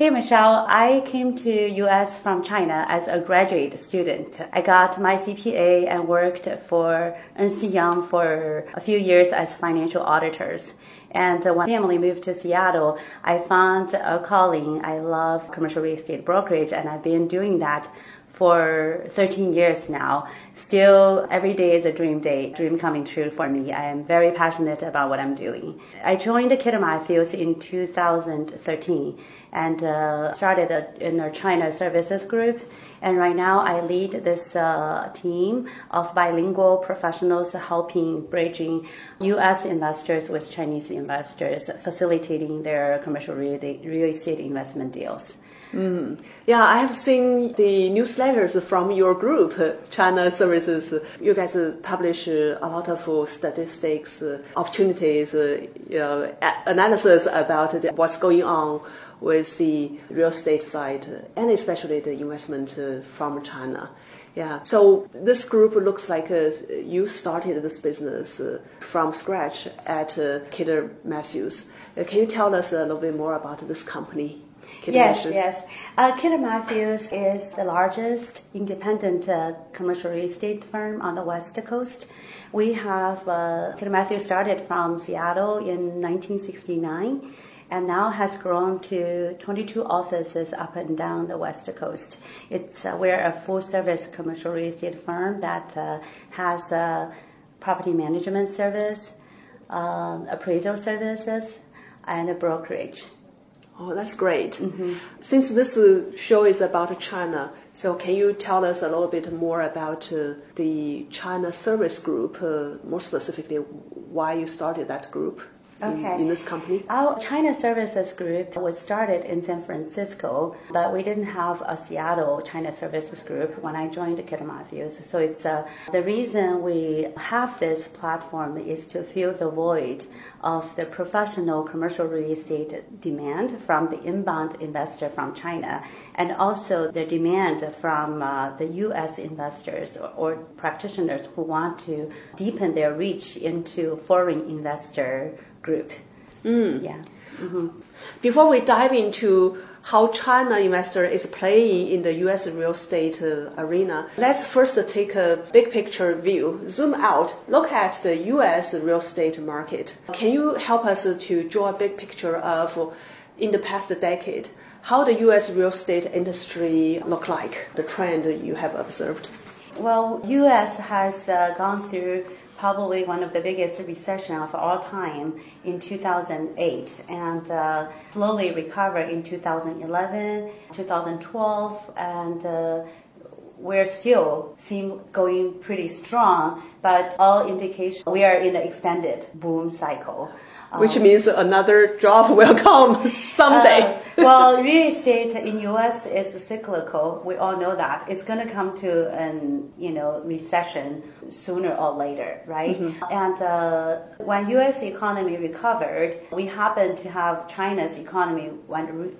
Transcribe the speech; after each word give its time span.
Hey 0.00 0.10
Michelle, 0.10 0.66
I 0.68 1.02
came 1.06 1.36
to 1.44 1.52
US 1.84 2.18
from 2.18 2.42
China 2.42 2.84
as 2.88 3.06
a 3.06 3.20
graduate 3.20 3.78
student. 3.78 4.40
I 4.52 4.60
got 4.60 5.00
my 5.00 5.14
CPA 5.16 5.86
and 5.92 6.08
worked 6.08 6.48
for 6.68 7.16
Ernst 7.38 7.62
Young 7.62 8.02
for 8.02 8.66
a 8.74 8.80
few 8.80 8.98
years 8.98 9.28
as 9.28 9.54
financial 9.54 10.02
auditors. 10.02 10.74
And 11.14 11.44
when 11.44 11.66
family 11.66 11.96
moved 11.96 12.24
to 12.24 12.34
Seattle, 12.34 12.98
I 13.22 13.38
found 13.38 13.94
a 13.94 14.18
calling. 14.18 14.84
I 14.84 14.98
love 14.98 15.50
commercial 15.52 15.82
real 15.82 15.94
estate 15.94 16.24
brokerage, 16.24 16.72
and 16.72 16.88
I've 16.88 17.04
been 17.04 17.28
doing 17.28 17.60
that 17.60 17.88
for 18.34 19.06
13 19.10 19.54
years 19.54 19.88
now. 19.88 20.28
Still, 20.54 21.28
every 21.30 21.54
day 21.54 21.76
is 21.76 21.84
a 21.84 21.92
dream 21.92 22.18
day, 22.18 22.50
dream 22.50 22.76
coming 22.78 23.04
true 23.04 23.30
for 23.30 23.48
me. 23.48 23.72
I 23.72 23.84
am 23.84 24.04
very 24.04 24.32
passionate 24.32 24.82
about 24.82 25.08
what 25.08 25.20
I'm 25.20 25.36
doing. 25.36 25.80
I 26.02 26.16
joined 26.16 26.50
the 26.50 26.56
Kidder 26.56 26.80
Mathews 26.80 27.32
in 27.32 27.60
2013 27.60 29.24
and 29.54 29.82
uh, 29.84 30.34
started 30.34 30.70
a, 30.70 31.06
in 31.06 31.20
our 31.20 31.30
China 31.30 31.72
services 31.72 32.24
group. 32.24 32.60
And 33.00 33.16
right 33.16 33.36
now, 33.36 33.60
I 33.60 33.80
lead 33.80 34.12
this 34.24 34.56
uh, 34.56 35.10
team 35.14 35.68
of 35.90 36.14
bilingual 36.14 36.78
professionals 36.78 37.52
helping 37.52 38.26
bridging 38.26 38.88
U.S. 39.20 39.64
investors 39.64 40.28
with 40.28 40.50
Chinese 40.50 40.90
investors, 40.90 41.70
facilitating 41.82 42.64
their 42.64 42.98
commercial 42.98 43.34
real, 43.34 43.62
estate 43.62 44.40
investment 44.40 44.92
deals. 44.92 45.36
Mm. 45.72 46.18
Yeah, 46.46 46.62
I 46.62 46.78
have 46.78 46.96
seen 46.96 47.52
the 47.54 47.90
newsletters 47.90 48.60
from 48.62 48.92
your 48.92 49.12
group, 49.14 49.54
China 49.90 50.30
Services. 50.30 50.94
You 51.20 51.34
guys 51.34 51.56
publish 51.82 52.28
a 52.28 52.58
lot 52.62 52.88
of 52.88 53.28
statistics, 53.28 54.22
opportunities, 54.56 55.34
you 55.34 55.98
know, 55.98 56.32
analysis 56.66 57.26
about 57.26 57.74
what's 57.96 58.16
going 58.18 58.44
on 58.44 58.82
with 59.20 59.58
the 59.58 59.98
real 60.10 60.28
estate 60.28 60.62
side 60.62 61.06
and 61.36 61.50
especially 61.50 62.00
the 62.00 62.12
investment 62.12 62.78
uh, 62.78 63.00
from 63.02 63.42
China. 63.42 63.90
Yeah, 64.34 64.64
so 64.64 65.08
this 65.14 65.44
group 65.44 65.76
looks 65.76 66.08
like 66.08 66.28
uh, 66.28 66.50
you 66.68 67.06
started 67.06 67.62
this 67.62 67.78
business 67.78 68.40
uh, 68.40 68.58
from 68.80 69.12
scratch 69.12 69.68
at 69.86 70.18
uh, 70.18 70.40
Kidder 70.50 70.90
Mathews. 71.04 71.66
Uh, 71.96 72.02
can 72.02 72.18
you 72.18 72.26
tell 72.26 72.52
us 72.52 72.72
a 72.72 72.78
little 72.78 72.98
bit 72.98 73.16
more 73.16 73.34
about 73.34 73.66
this 73.68 73.84
company? 73.84 74.42
Kidder 74.82 74.96
yes, 74.96 75.16
Mathews? 75.18 75.34
yes. 75.34 75.64
Uh, 75.96 76.16
Kidder 76.16 76.38
Mathews 76.38 77.12
is 77.12 77.54
the 77.54 77.62
largest 77.62 78.42
independent 78.54 79.28
uh, 79.28 79.52
commercial 79.72 80.10
real 80.10 80.24
estate 80.24 80.64
firm 80.64 81.00
on 81.00 81.14
the 81.14 81.22
West 81.22 81.56
Coast. 81.64 82.06
We 82.50 82.72
have 82.72 83.28
uh, 83.28 83.74
Kidder 83.76 83.90
Mathews 83.90 84.24
started 84.24 84.60
from 84.62 84.98
Seattle 84.98 85.58
in 85.58 86.00
1969 86.02 87.32
and 87.74 87.88
now 87.88 88.08
has 88.08 88.36
grown 88.36 88.78
to 88.78 89.34
22 89.40 89.84
offices 89.84 90.52
up 90.52 90.76
and 90.76 90.96
down 90.96 91.26
the 91.26 91.36
West 91.36 91.68
Coast. 91.74 92.18
It's 92.48 92.84
uh, 92.84 92.96
we're 92.96 93.20
a 93.20 93.32
full-service 93.32 94.10
commercial 94.12 94.52
real 94.52 94.72
estate 94.72 94.96
firm 94.96 95.40
that 95.40 95.76
uh, 95.76 95.98
has 96.30 96.70
a 96.70 97.12
property 97.58 97.92
management 97.92 98.48
service, 98.48 99.10
uh, 99.70 100.20
appraisal 100.30 100.76
services, 100.76 101.58
and 102.04 102.30
a 102.30 102.34
brokerage. 102.34 103.06
Oh, 103.76 103.92
that's 103.92 104.14
great. 104.14 104.52
Mm-hmm. 104.52 104.94
Since 105.20 105.50
this 105.50 105.76
show 106.16 106.44
is 106.44 106.60
about 106.60 107.00
China, 107.00 107.52
so 107.72 107.96
can 107.96 108.14
you 108.14 108.34
tell 108.34 108.64
us 108.64 108.82
a 108.82 108.88
little 108.88 109.08
bit 109.08 109.32
more 109.32 109.62
about 109.62 110.12
uh, 110.12 110.34
the 110.54 111.08
China 111.10 111.52
Service 111.52 111.98
Group, 111.98 112.40
uh, 112.40 112.86
more 112.88 113.00
specifically 113.00 113.56
why 113.56 114.34
you 114.34 114.46
started 114.46 114.86
that 114.86 115.10
group? 115.10 115.42
Okay. 115.84 116.14
in, 116.14 116.22
in, 116.22 116.28
this 116.28 116.44
company? 116.44 116.84
Our 116.88 117.18
China 117.18 117.58
Services 117.58 118.12
Group 118.12 118.56
was 118.56 118.78
started 118.78 119.24
in 119.24 119.42
San 119.42 119.62
Francisco, 119.62 120.56
but 120.72 120.92
we 120.92 121.02
didn't 121.02 121.26
have 121.26 121.62
a 121.66 121.76
Seattle 121.76 122.40
China 122.42 122.72
Services 122.72 123.22
Group 123.22 123.62
when 123.62 123.76
I 123.76 123.88
joined 123.88 124.24
Kidder 124.26 124.44
Mathews. 124.44 124.98
So 125.10 125.18
it's 125.18 125.44
uh, 125.44 125.66
the 125.92 126.02
reason 126.02 126.62
we 126.62 127.08
have 127.16 127.58
this 127.60 127.88
platform 127.88 128.58
is 128.58 128.86
to 128.88 129.02
fill 129.02 129.32
the 129.32 129.50
void 129.50 130.06
of 130.42 130.74
the 130.76 130.84
professional 130.84 131.62
commercial 131.62 132.06
real 132.06 132.32
estate 132.32 133.00
demand 133.00 133.60
from 133.60 133.90
the 133.90 134.02
inbound 134.02 134.56
investor 134.60 135.08
from 135.08 135.34
China, 135.34 135.82
and 136.14 136.32
also 136.32 136.90
the 136.90 137.04
demand 137.04 137.74
from 137.74 138.22
uh, 138.22 138.56
the 138.56 138.66
U.S. 138.86 139.18
investors 139.18 139.96
or, 139.96 140.08
or 140.16 140.36
practitioners 140.56 141.26
who 141.34 141.42
want 141.42 141.78
to 141.80 142.10
deepen 142.36 142.74
their 142.74 142.94
reach 142.94 143.36
into 143.36 143.96
foreign 143.96 144.42
investor 144.48 145.38
group. 145.64 145.90
Mm. 146.44 146.84
Yeah. 146.84 147.02
Mm-hmm. 147.40 147.68
Before 148.22 148.48
we 148.48 148.60
dive 148.60 148.92
into 148.92 149.58
how 149.82 150.08
China 150.08 150.58
investor 150.58 151.04
is 151.04 151.26
playing 151.26 151.88
in 151.88 152.02
the 152.02 152.14
U.S. 152.24 152.46
real 152.46 152.70
estate 152.70 153.20
uh, 153.22 153.50
arena, 153.58 154.08
let's 154.16 154.44
first 154.44 154.78
take 154.88 155.14
a 155.14 155.44
big 155.52 155.70
picture 155.70 156.14
view. 156.14 156.60
Zoom 156.68 156.94
out, 156.94 157.36
look 157.48 157.70
at 157.72 158.02
the 158.02 158.16
U.S. 158.34 158.72
real 158.74 159.00
estate 159.00 159.38
market. 159.40 159.98
Can 160.12 160.32
you 160.32 160.54
help 160.54 160.84
us 160.86 161.02
to 161.02 161.48
draw 161.48 161.68
a 161.68 161.72
big 161.72 161.98
picture 161.98 162.36
of, 162.36 162.94
in 163.38 163.50
the 163.50 163.58
past 163.58 163.88
decade, 164.00 164.48
how 164.82 165.04
the 165.04 165.18
U.S. 165.26 165.50
real 165.50 165.68
estate 165.68 166.06
industry 166.06 167.02
look 167.04 167.28
like, 167.28 167.68
the 167.74 167.82
trend 167.82 168.24
you 168.46 168.54
have 168.54 168.74
observed? 168.74 169.28
Well, 169.76 170.22
U.S. 170.24 170.76
has 170.76 171.28
uh, 171.28 171.54
gone 171.58 171.88
through 171.90 172.24
probably 172.64 173.04
one 173.04 173.22
of 173.22 173.30
the 173.34 173.40
biggest 173.40 173.78
recession 173.86 174.36
of 174.36 174.54
all 174.54 174.78
time 174.78 175.38
in 175.64 175.78
2008 175.78 176.90
and 177.10 177.50
uh, 177.50 177.86
slowly 178.10 178.52
recovered 178.52 179.10
in 179.10 179.22
2011, 179.22 180.50
2012, 180.72 181.92
and 181.98 182.46
uh, 182.46 182.82
we're 183.58 183.84
still 183.84 184.56
seem 184.56 184.98
going 185.12 185.52
pretty 185.58 185.88
strong, 185.88 186.62
but 186.80 187.14
all 187.18 187.46
indication 187.46 188.02
we 188.10 188.24
are 188.24 188.38
in 188.46 188.54
the 188.54 188.64
extended 188.64 189.26
boom 189.34 189.68
cycle. 189.68 190.32
Which 190.78 190.96
means 190.96 191.26
another 191.26 191.98
drop 191.98 192.30
will 192.38 192.54
come 192.54 193.10
someday. 193.10 193.82
Uh, 193.82 193.98
well, 194.16 194.62
real 194.62 194.94
estate 194.94 195.36
in 195.36 195.58
U.S. 195.60 196.06
is 196.06 196.42
cyclical. 196.44 197.22
We 197.24 197.36
all 197.36 197.56
know 197.56 197.74
that 197.76 198.08
it's 198.08 198.22
going 198.22 198.46
to 198.46 198.52
come 198.52 198.76
to 198.78 199.10
an 199.12 199.72
you 199.78 199.90
know 199.90 200.20
recession 200.24 201.02
sooner 201.30 201.74
or 201.74 201.96
later, 201.96 202.40
right? 202.46 202.76
And 203.10 203.42
uh, 203.42 203.96
when 204.18 204.48
U.S. 204.50 204.82
economy 204.82 205.36
recovered, 205.36 206.16
we 206.32 206.46
happened 206.46 206.98
to 206.98 207.10
have 207.10 207.48
China's 207.48 207.98
economy 207.98 208.50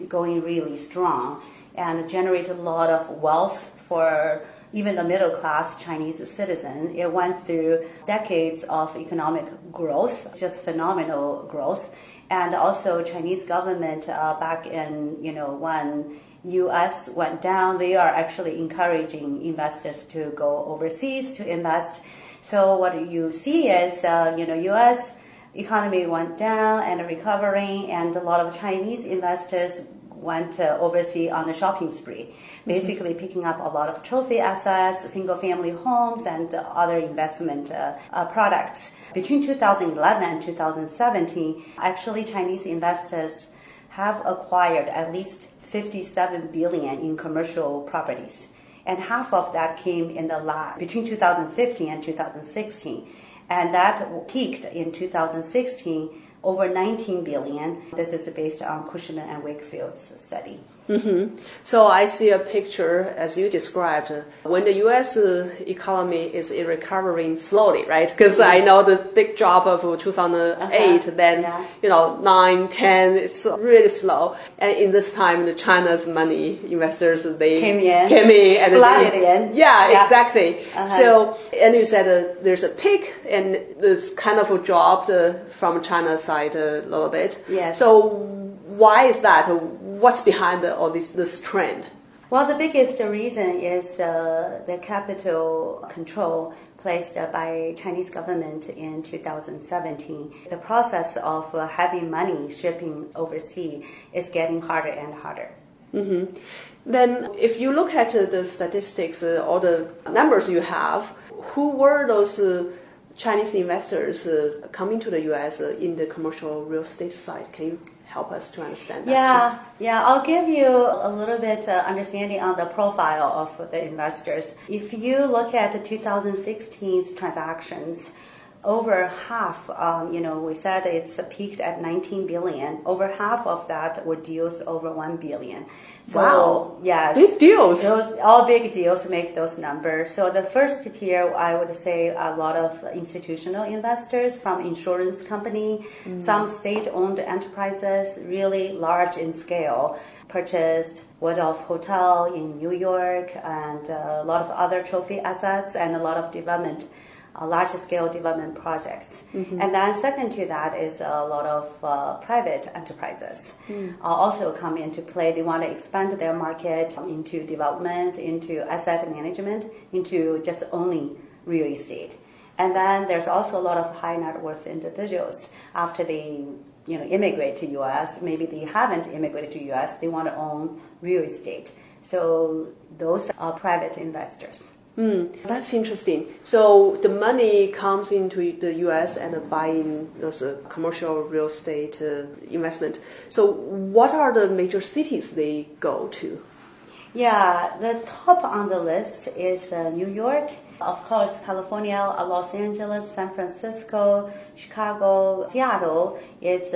going 0.08 0.42
really 0.42 0.76
strong 0.76 1.42
and 1.74 2.08
generated 2.08 2.52
a 2.52 2.62
lot 2.62 2.90
of 2.90 3.08
wealth 3.10 3.72
for 3.88 4.42
even 4.74 4.96
the 4.96 5.04
middle 5.04 5.30
class 5.30 5.80
Chinese 5.80 6.18
citizen. 6.28 6.94
It 6.96 7.10
went 7.12 7.46
through 7.46 7.86
decades 8.06 8.64
of 8.64 8.96
economic 8.96 9.46
growth, 9.72 10.36
just 10.38 10.64
phenomenal 10.64 11.46
growth. 11.48 11.94
And 12.34 12.52
also 12.52 12.90
Chinese 13.02 13.44
government 13.44 14.08
uh, 14.08 14.36
back 14.40 14.66
in, 14.66 15.22
you 15.22 15.32
know, 15.32 15.50
when 15.66 16.18
US 16.42 17.08
went 17.08 17.40
down, 17.40 17.78
they 17.78 17.94
are 17.94 18.08
actually 18.08 18.58
encouraging 18.58 19.44
investors 19.44 20.04
to 20.06 20.32
go 20.34 20.64
overseas 20.72 21.32
to 21.38 21.42
invest. 21.48 22.02
So 22.40 22.76
what 22.76 22.92
you 23.08 23.30
see 23.30 23.68
is, 23.68 24.04
uh, 24.04 24.34
you 24.36 24.46
know, 24.48 24.58
US 24.72 25.12
economy 25.54 26.06
went 26.06 26.36
down 26.36 26.82
and 26.82 27.06
recovering 27.06 27.92
and 27.92 28.16
a 28.16 28.24
lot 28.30 28.40
of 28.44 28.58
Chinese 28.58 29.04
investors 29.04 29.82
went 30.16 30.60
uh, 30.60 30.78
overseas 30.80 31.30
on 31.30 31.48
a 31.50 31.54
shopping 31.54 31.94
spree, 31.94 32.34
basically 32.66 33.10
mm-hmm. 33.10 33.18
picking 33.18 33.44
up 33.44 33.58
a 33.60 33.68
lot 33.68 33.88
of 33.88 34.02
trophy 34.02 34.38
assets, 34.40 35.10
single 35.12 35.36
family 35.36 35.70
homes, 35.70 36.26
and 36.26 36.54
uh, 36.54 36.58
other 36.74 36.98
investment 36.98 37.70
uh, 37.70 37.94
uh 38.12 38.24
products. 38.26 38.92
Between 39.12 39.44
2011 39.44 40.22
and 40.22 40.42
2017, 40.42 41.64
actually 41.78 42.24
Chinese 42.24 42.66
investors 42.66 43.48
have 43.90 44.22
acquired 44.26 44.88
at 44.88 45.12
least 45.12 45.48
57 45.60 46.48
billion 46.52 46.98
in 46.98 47.16
commercial 47.16 47.82
properties. 47.82 48.48
And 48.86 48.98
half 48.98 49.32
of 49.32 49.52
that 49.52 49.78
came 49.78 50.10
in 50.10 50.28
the 50.28 50.38
last, 50.38 50.78
between 50.78 51.06
2015 51.06 51.88
and 51.88 52.02
2016. 52.02 53.08
And 53.48 53.74
that 53.74 54.28
peaked 54.28 54.64
in 54.64 54.92
2016 54.92 56.22
over 56.44 56.68
19 56.68 57.24
billion. 57.24 57.82
This 57.96 58.12
is 58.12 58.28
based 58.32 58.62
on 58.62 58.88
Cushman 58.88 59.28
and 59.28 59.42
Wakefield's 59.42 60.12
study. 60.16 60.60
Mm-hmm. 60.88 61.36
So 61.62 61.86
I 61.86 62.06
see 62.06 62.30
a 62.30 62.38
picture 62.38 63.14
as 63.16 63.38
you 63.38 63.48
described 63.48 64.12
when 64.42 64.64
the 64.64 64.74
U.S. 64.84 65.16
economy 65.16 66.34
is 66.34 66.50
recovering 66.50 67.36
slowly, 67.38 67.86
right? 67.86 68.08
Because 68.08 68.38
I 68.38 68.60
know 68.60 68.82
the 68.82 68.96
big 68.96 69.36
drop 69.36 69.66
of 69.66 69.80
2008, 70.00 71.00
uh-huh. 71.00 71.10
then 71.16 71.42
yeah. 71.42 71.66
you 71.82 71.88
know 71.88 72.16
9, 72.20 72.68
10, 72.68 73.16
it's 73.16 73.44
really 73.44 73.88
slow. 73.88 74.36
And 74.58 74.76
in 74.76 74.90
this 74.90 75.12
time, 75.14 75.46
the 75.46 75.54
China's 75.54 76.06
money 76.06 76.60
investors 76.70 77.22
they 77.22 77.60
came 77.60 77.78
in, 77.78 78.08
came 78.08 78.30
in 78.30 78.56
and 78.62 78.72
flooded 78.74 79.14
in. 79.14 79.54
Yeah, 79.54 79.90
yeah. 79.90 80.04
exactly. 80.04 80.66
Uh-huh. 80.74 80.88
So 80.88 81.38
and 81.58 81.74
you 81.74 81.84
said 81.84 82.06
uh, 82.06 82.34
there's 82.42 82.62
a 82.62 82.68
peak 82.68 83.14
and 83.28 83.56
it's 83.56 84.10
kind 84.14 84.38
of 84.38 84.64
dropped 84.64 85.08
uh, 85.08 85.34
from 85.50 85.82
China's 85.82 86.22
side 86.22 86.54
a 86.54 86.82
little 86.82 87.08
bit. 87.08 87.42
Yes. 87.48 87.78
So 87.78 88.44
why 88.66 89.04
is 89.04 89.20
that? 89.20 89.48
What's 90.04 90.20
behind 90.20 90.62
the, 90.62 90.76
all 90.76 90.90
this, 90.90 91.08
this 91.10 91.40
trend? 91.40 91.86
Well, 92.28 92.46
the 92.46 92.58
biggest 92.64 93.00
reason 93.00 93.48
is 93.58 93.98
uh, 93.98 94.60
the 94.66 94.76
capital 94.76 95.86
control 95.90 96.52
placed 96.76 97.14
by 97.14 97.74
Chinese 97.78 98.10
government 98.10 98.68
in 98.68 99.02
2017. 99.02 100.34
The 100.50 100.58
process 100.58 101.16
of 101.16 101.54
uh, 101.54 101.66
having 101.66 102.10
money 102.10 102.52
shipping 102.52 103.06
overseas 103.14 103.82
is 104.12 104.28
getting 104.28 104.60
harder 104.60 104.90
and 104.90 105.14
harder. 105.14 105.50
Mm-hmm. 105.94 106.36
Then, 106.84 107.30
if 107.38 107.58
you 107.58 107.72
look 107.72 107.94
at 107.94 108.14
uh, 108.14 108.26
the 108.26 108.44
statistics 108.44 109.22
uh, 109.22 109.46
or 109.48 109.58
the 109.60 109.88
numbers 110.10 110.50
you 110.50 110.60
have, 110.60 111.04
who 111.52 111.70
were 111.70 112.06
those 112.06 112.38
uh, 112.38 112.64
Chinese 113.16 113.54
investors 113.54 114.26
uh, 114.26 114.68
coming 114.70 115.00
to 115.00 115.08
the 115.08 115.22
U.S. 115.30 115.60
in 115.60 115.96
the 115.96 116.04
commercial 116.04 116.64
real 116.66 116.82
estate 116.82 117.14
side? 117.14 117.50
Can 117.52 117.64
you 117.66 117.78
help 118.14 118.30
us 118.30 118.48
to 118.52 118.62
understand 118.62 119.08
that? 119.08 119.10
Yeah, 119.10 119.38
Just 119.38 119.62
yeah. 119.80 120.06
I'll 120.06 120.24
give 120.24 120.46
you 120.48 120.68
a 121.08 121.10
little 121.20 121.38
bit 121.38 121.68
uh, 121.68 121.82
understanding 121.92 122.40
on 122.40 122.56
the 122.56 122.66
profile 122.66 123.30
of 123.42 123.50
the 123.72 123.80
investors. 123.84 124.54
If 124.68 124.92
you 124.92 125.16
look 125.36 125.52
at 125.52 125.72
the 125.72 125.80
2016's 125.80 127.12
transactions, 127.14 128.12
over 128.64 129.06
half, 129.28 129.68
um, 129.70 130.12
you 130.12 130.20
know, 130.20 130.38
we 130.38 130.54
said 130.54 130.86
it's 130.86 131.20
peaked 131.30 131.60
at 131.60 131.80
19 131.80 132.26
billion. 132.26 132.80
Over 132.84 133.08
half 133.08 133.46
of 133.46 133.68
that 133.68 134.04
were 134.06 134.16
deals 134.16 134.62
over 134.66 134.90
1 134.90 135.16
billion. 135.18 135.66
So, 136.08 136.18
wow. 136.18 136.78
Yes. 136.82 137.14
Big 137.14 137.38
deals. 137.38 137.82
Those, 137.82 138.18
all 138.20 138.46
big 138.46 138.72
deals 138.72 139.08
make 139.08 139.34
those 139.34 139.58
numbers. 139.58 140.14
So 140.14 140.30
the 140.30 140.42
first 140.42 140.92
tier, 140.94 141.32
I 141.34 141.54
would 141.54 141.74
say 141.74 142.08
a 142.08 142.34
lot 142.36 142.56
of 142.56 142.82
institutional 142.92 143.64
investors 143.64 144.36
from 144.36 144.60
insurance 144.60 145.22
company, 145.22 145.86
mm. 146.04 146.20
some 146.20 146.46
state-owned 146.46 147.18
enterprises, 147.18 148.18
really 148.24 148.72
large 148.72 149.16
in 149.16 149.36
scale 149.38 149.98
purchased 150.28 151.04
Waldorf 151.20 151.58
Hotel 151.58 152.24
in 152.34 152.58
New 152.58 152.72
York 152.72 153.30
and 153.36 153.88
uh, 153.88 154.22
a 154.22 154.24
lot 154.24 154.40
of 154.42 154.50
other 154.50 154.82
trophy 154.82 155.20
assets 155.20 155.76
and 155.76 155.94
a 155.94 155.98
lot 155.98 156.16
of 156.16 156.32
development 156.32 156.88
uh, 157.40 157.46
large 157.46 157.70
scale 157.70 158.08
development 158.08 158.54
projects. 158.54 159.24
Mm-hmm. 159.32 159.60
And 159.60 159.74
then 159.74 160.00
second 160.00 160.30
to 160.32 160.46
that 160.46 160.78
is 160.78 161.00
a 161.00 161.24
lot 161.24 161.46
of 161.46 161.72
uh, 161.82 162.14
private 162.18 162.70
enterprises 162.74 163.54
mm. 163.68 163.94
uh, 164.00 164.04
also 164.04 164.52
come 164.52 164.76
into 164.76 165.02
play. 165.02 165.32
They 165.32 165.42
want 165.42 165.62
to 165.62 165.70
expand 165.70 166.12
their 166.12 166.34
market 166.34 166.96
into 166.98 167.44
development, 167.44 168.18
into 168.18 168.60
asset 168.70 169.10
management, 169.10 169.66
into 169.92 170.42
just 170.44 170.62
owning 170.72 171.16
real 171.44 171.66
estate. 171.66 172.18
And 172.58 172.74
then 172.74 173.08
there's 173.08 173.26
also 173.26 173.58
a 173.58 173.62
lot 173.62 173.78
of 173.78 173.96
high 173.96 174.16
net 174.16 174.40
worth 174.40 174.66
individuals 174.66 175.48
after 175.74 176.04
they 176.04 176.46
you 176.86 176.98
know 176.98 177.04
immigrate 177.04 177.56
to 177.56 177.66
US, 177.80 178.20
maybe 178.20 178.46
they 178.46 178.60
haven't 178.60 179.06
immigrated 179.06 179.52
to 179.52 179.72
US, 179.72 179.96
they 179.96 180.08
want 180.08 180.28
to 180.28 180.36
own 180.36 180.80
real 181.00 181.22
estate. 181.22 181.72
So 182.02 182.68
those 182.98 183.30
are 183.38 183.52
private 183.52 183.96
investors. 183.96 184.73
Mm, 184.96 185.42
that's 185.42 185.74
interesting. 185.74 186.26
So 186.44 186.98
the 187.02 187.08
money 187.08 187.68
comes 187.68 188.12
into 188.12 188.52
the 188.52 188.72
U.S. 188.86 189.16
and 189.16 189.50
buying 189.50 190.08
those 190.20 190.40
uh, 190.40 190.58
commercial 190.68 191.22
real 191.22 191.46
estate 191.46 192.00
uh, 192.00 192.26
investment. 192.48 193.00
So 193.28 193.50
what 193.50 194.12
are 194.12 194.32
the 194.32 194.48
major 194.48 194.80
cities 194.80 195.32
they 195.32 195.66
go 195.80 196.06
to? 196.20 196.40
Yeah, 197.12 197.76
the 197.80 198.00
top 198.06 198.44
on 198.44 198.68
the 198.68 198.78
list 198.78 199.28
is 199.36 199.72
uh, 199.72 199.90
New 199.90 200.08
York, 200.08 200.50
of 200.80 201.02
course, 201.04 201.40
California, 201.44 201.96
uh, 201.96 202.24
Los 202.26 202.54
Angeles, 202.54 203.10
San 203.12 203.30
Francisco, 203.30 204.32
Chicago, 204.54 205.48
Seattle 205.48 206.20
is 206.40 206.74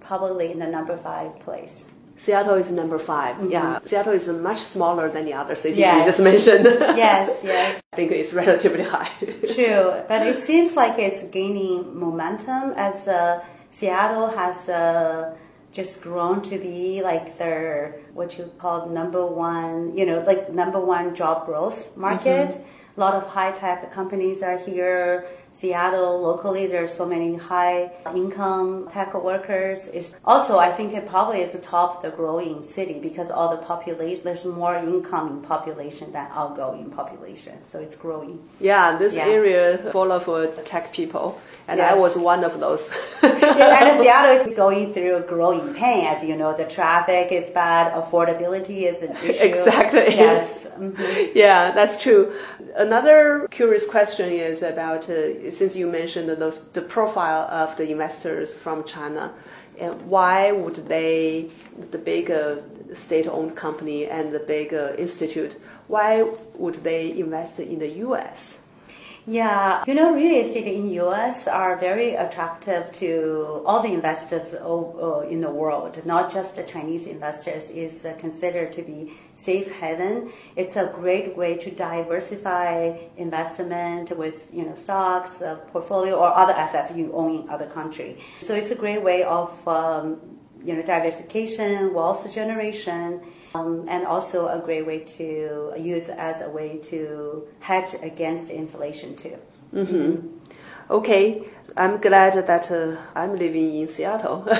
probably 0.00 0.52
in 0.52 0.58
the 0.60 0.66
number 0.66 0.96
five 0.96 1.38
place. 1.40 1.84
Seattle 2.18 2.56
is 2.56 2.70
number 2.70 2.98
5 2.98 3.36
mm-hmm. 3.36 3.50
Yeah, 3.50 3.78
Seattle 3.86 4.12
is 4.12 4.28
much 4.28 4.58
smaller 4.58 5.08
than 5.08 5.24
the 5.24 5.34
other 5.34 5.54
cities 5.54 5.78
yes. 5.78 5.98
you 5.98 6.04
just 6.10 6.20
mentioned. 6.20 6.64
yes, 6.96 7.40
yes. 7.44 7.80
I 7.92 7.96
think 7.96 8.10
it's 8.12 8.34
relatively 8.34 8.82
high. 8.82 9.10
True, 9.54 10.02
but 10.08 10.26
it 10.26 10.38
seems 10.48 10.76
like 10.76 10.98
it's 10.98 11.22
gaining 11.32 11.98
momentum 11.98 12.74
as 12.76 13.06
uh, 13.06 13.42
Seattle 13.70 14.28
has 14.28 14.68
uh, 14.68 15.36
just 15.72 16.00
grown 16.00 16.42
to 16.42 16.58
be 16.58 17.02
like 17.02 17.38
their 17.38 18.00
what 18.14 18.36
you 18.36 18.50
call 18.58 18.88
number 18.88 19.24
one, 19.24 19.96
you 19.96 20.04
know, 20.04 20.18
like 20.26 20.52
number 20.52 20.80
one 20.80 21.14
job 21.14 21.46
growth 21.46 21.96
market. 21.96 22.50
Mm-hmm. 22.50 22.96
A 22.96 23.00
lot 23.00 23.14
of 23.14 23.28
high 23.28 23.52
tech 23.52 23.92
companies 23.92 24.42
are 24.42 24.58
here. 24.58 25.28
Seattle 25.58 26.20
locally, 26.20 26.68
there's 26.68 26.94
so 26.94 27.04
many 27.04 27.34
high 27.34 27.90
income 28.14 28.88
tech 28.92 29.12
workers. 29.14 29.86
It's 29.92 30.14
also, 30.24 30.58
I 30.58 30.70
think 30.70 30.94
it 30.94 31.08
probably 31.08 31.40
is 31.40 31.50
the 31.50 31.58
top 31.58 32.00
the 32.02 32.10
growing 32.10 32.62
city 32.62 33.00
because 33.00 33.28
all 33.28 33.50
the 33.50 33.62
population, 33.62 34.22
there's 34.22 34.44
more 34.44 34.76
incoming 34.76 35.42
population 35.42 36.12
than 36.12 36.28
outgoing 36.30 36.90
population. 36.90 37.54
So 37.72 37.80
it's 37.80 37.96
growing. 37.96 38.38
Yeah, 38.60 38.96
this 38.98 39.14
yeah. 39.14 39.26
area 39.26 39.90
full 39.90 40.12
of 40.12 40.28
uh, 40.28 40.46
tech 40.64 40.92
people. 40.92 41.40
And 41.68 41.78
yes. 41.78 41.92
I 41.92 41.98
was 41.98 42.16
one 42.16 42.44
of 42.44 42.58
those. 42.60 42.90
yeah, 43.22 43.84
and 43.84 44.00
Seattle 44.00 44.36
is 44.36 44.56
going 44.56 44.94
through 44.94 45.16
a 45.16 45.20
growing 45.20 45.74
pain. 45.74 46.06
As 46.06 46.24
you 46.24 46.34
know, 46.34 46.56
the 46.56 46.64
traffic 46.64 47.30
is 47.30 47.50
bad, 47.50 47.92
affordability 47.92 48.82
is 48.90 49.02
an 49.02 49.14
issue. 49.18 49.42
Exactly. 49.50 50.16
Yes. 50.16 50.66
Mm-hmm. 50.78 51.36
Yeah, 51.36 51.72
that's 51.72 52.00
true. 52.00 52.32
Another 52.76 53.48
curious 53.50 53.84
question 53.84 54.30
is 54.30 54.62
about 54.62 55.10
uh, 55.10 55.50
since 55.50 55.74
you 55.74 55.88
mentioned 55.88 56.28
those, 56.28 56.60
the 56.72 56.82
profile 56.82 57.48
of 57.50 57.76
the 57.76 57.90
investors 57.90 58.54
from 58.54 58.84
China, 58.84 59.34
And 59.80 60.02
why 60.08 60.52
would 60.52 60.76
they, 60.88 61.50
the 61.90 61.98
big 61.98 62.30
uh, 62.30 62.56
state-owned 62.94 63.56
company 63.56 64.06
and 64.06 64.32
the 64.32 64.40
big 64.40 64.74
uh, 64.74 64.94
institute, 64.98 65.56
why 65.86 66.22
would 66.54 66.76
they 66.76 67.18
invest 67.18 67.60
in 67.60 67.78
the 67.78 67.88
U.S.? 68.06 68.57
Yeah, 69.28 69.84
you 69.86 69.92
know, 69.92 70.14
real 70.14 70.42
estate 70.42 70.66
in 70.66 70.88
U.S. 71.04 71.46
are 71.46 71.76
very 71.76 72.14
attractive 72.14 72.90
to 72.92 73.62
all 73.66 73.82
the 73.82 73.92
investors 73.92 74.54
in 74.54 75.42
the 75.42 75.50
world, 75.50 76.00
not 76.06 76.32
just 76.32 76.56
the 76.56 76.62
Chinese 76.62 77.06
investors. 77.06 77.68
is 77.68 78.06
considered 78.16 78.72
to 78.72 78.80
be 78.80 79.12
safe 79.34 79.70
haven. 79.70 80.32
It's 80.56 80.76
a 80.76 80.90
great 80.94 81.36
way 81.36 81.58
to 81.58 81.70
diversify 81.70 82.96
investment 83.18 84.16
with 84.16 84.48
you 84.50 84.64
know 84.64 84.74
stocks, 84.74 85.42
uh, 85.42 85.56
portfolio, 85.72 86.14
or 86.16 86.34
other 86.34 86.54
assets 86.54 86.94
you 86.96 87.12
own 87.12 87.42
in 87.42 87.50
other 87.50 87.66
country. 87.66 88.22
So 88.40 88.54
it's 88.54 88.70
a 88.70 88.76
great 88.76 89.02
way 89.02 89.24
of 89.24 89.50
um, 89.68 90.22
you 90.64 90.74
know 90.74 90.80
diversification, 90.80 91.92
wealth 91.92 92.32
generation 92.32 93.20
um, 93.54 93.86
and 93.88 94.06
also 94.06 94.48
a 94.48 94.58
great 94.58 94.86
way 94.86 95.00
to 95.00 95.72
use 95.78 96.08
as 96.08 96.42
a 96.42 96.48
way 96.48 96.78
to 96.78 97.46
hedge 97.60 97.94
against 98.02 98.50
inflation 98.50 99.16
too. 99.16 99.36
Mm-hmm. 99.74 100.26
Okay, 100.90 101.44
I'm 101.76 101.98
glad 101.98 102.46
that 102.46 102.70
uh, 102.70 102.96
I'm 103.14 103.38
living 103.38 103.74
in 103.76 103.88
Seattle, 103.88 104.44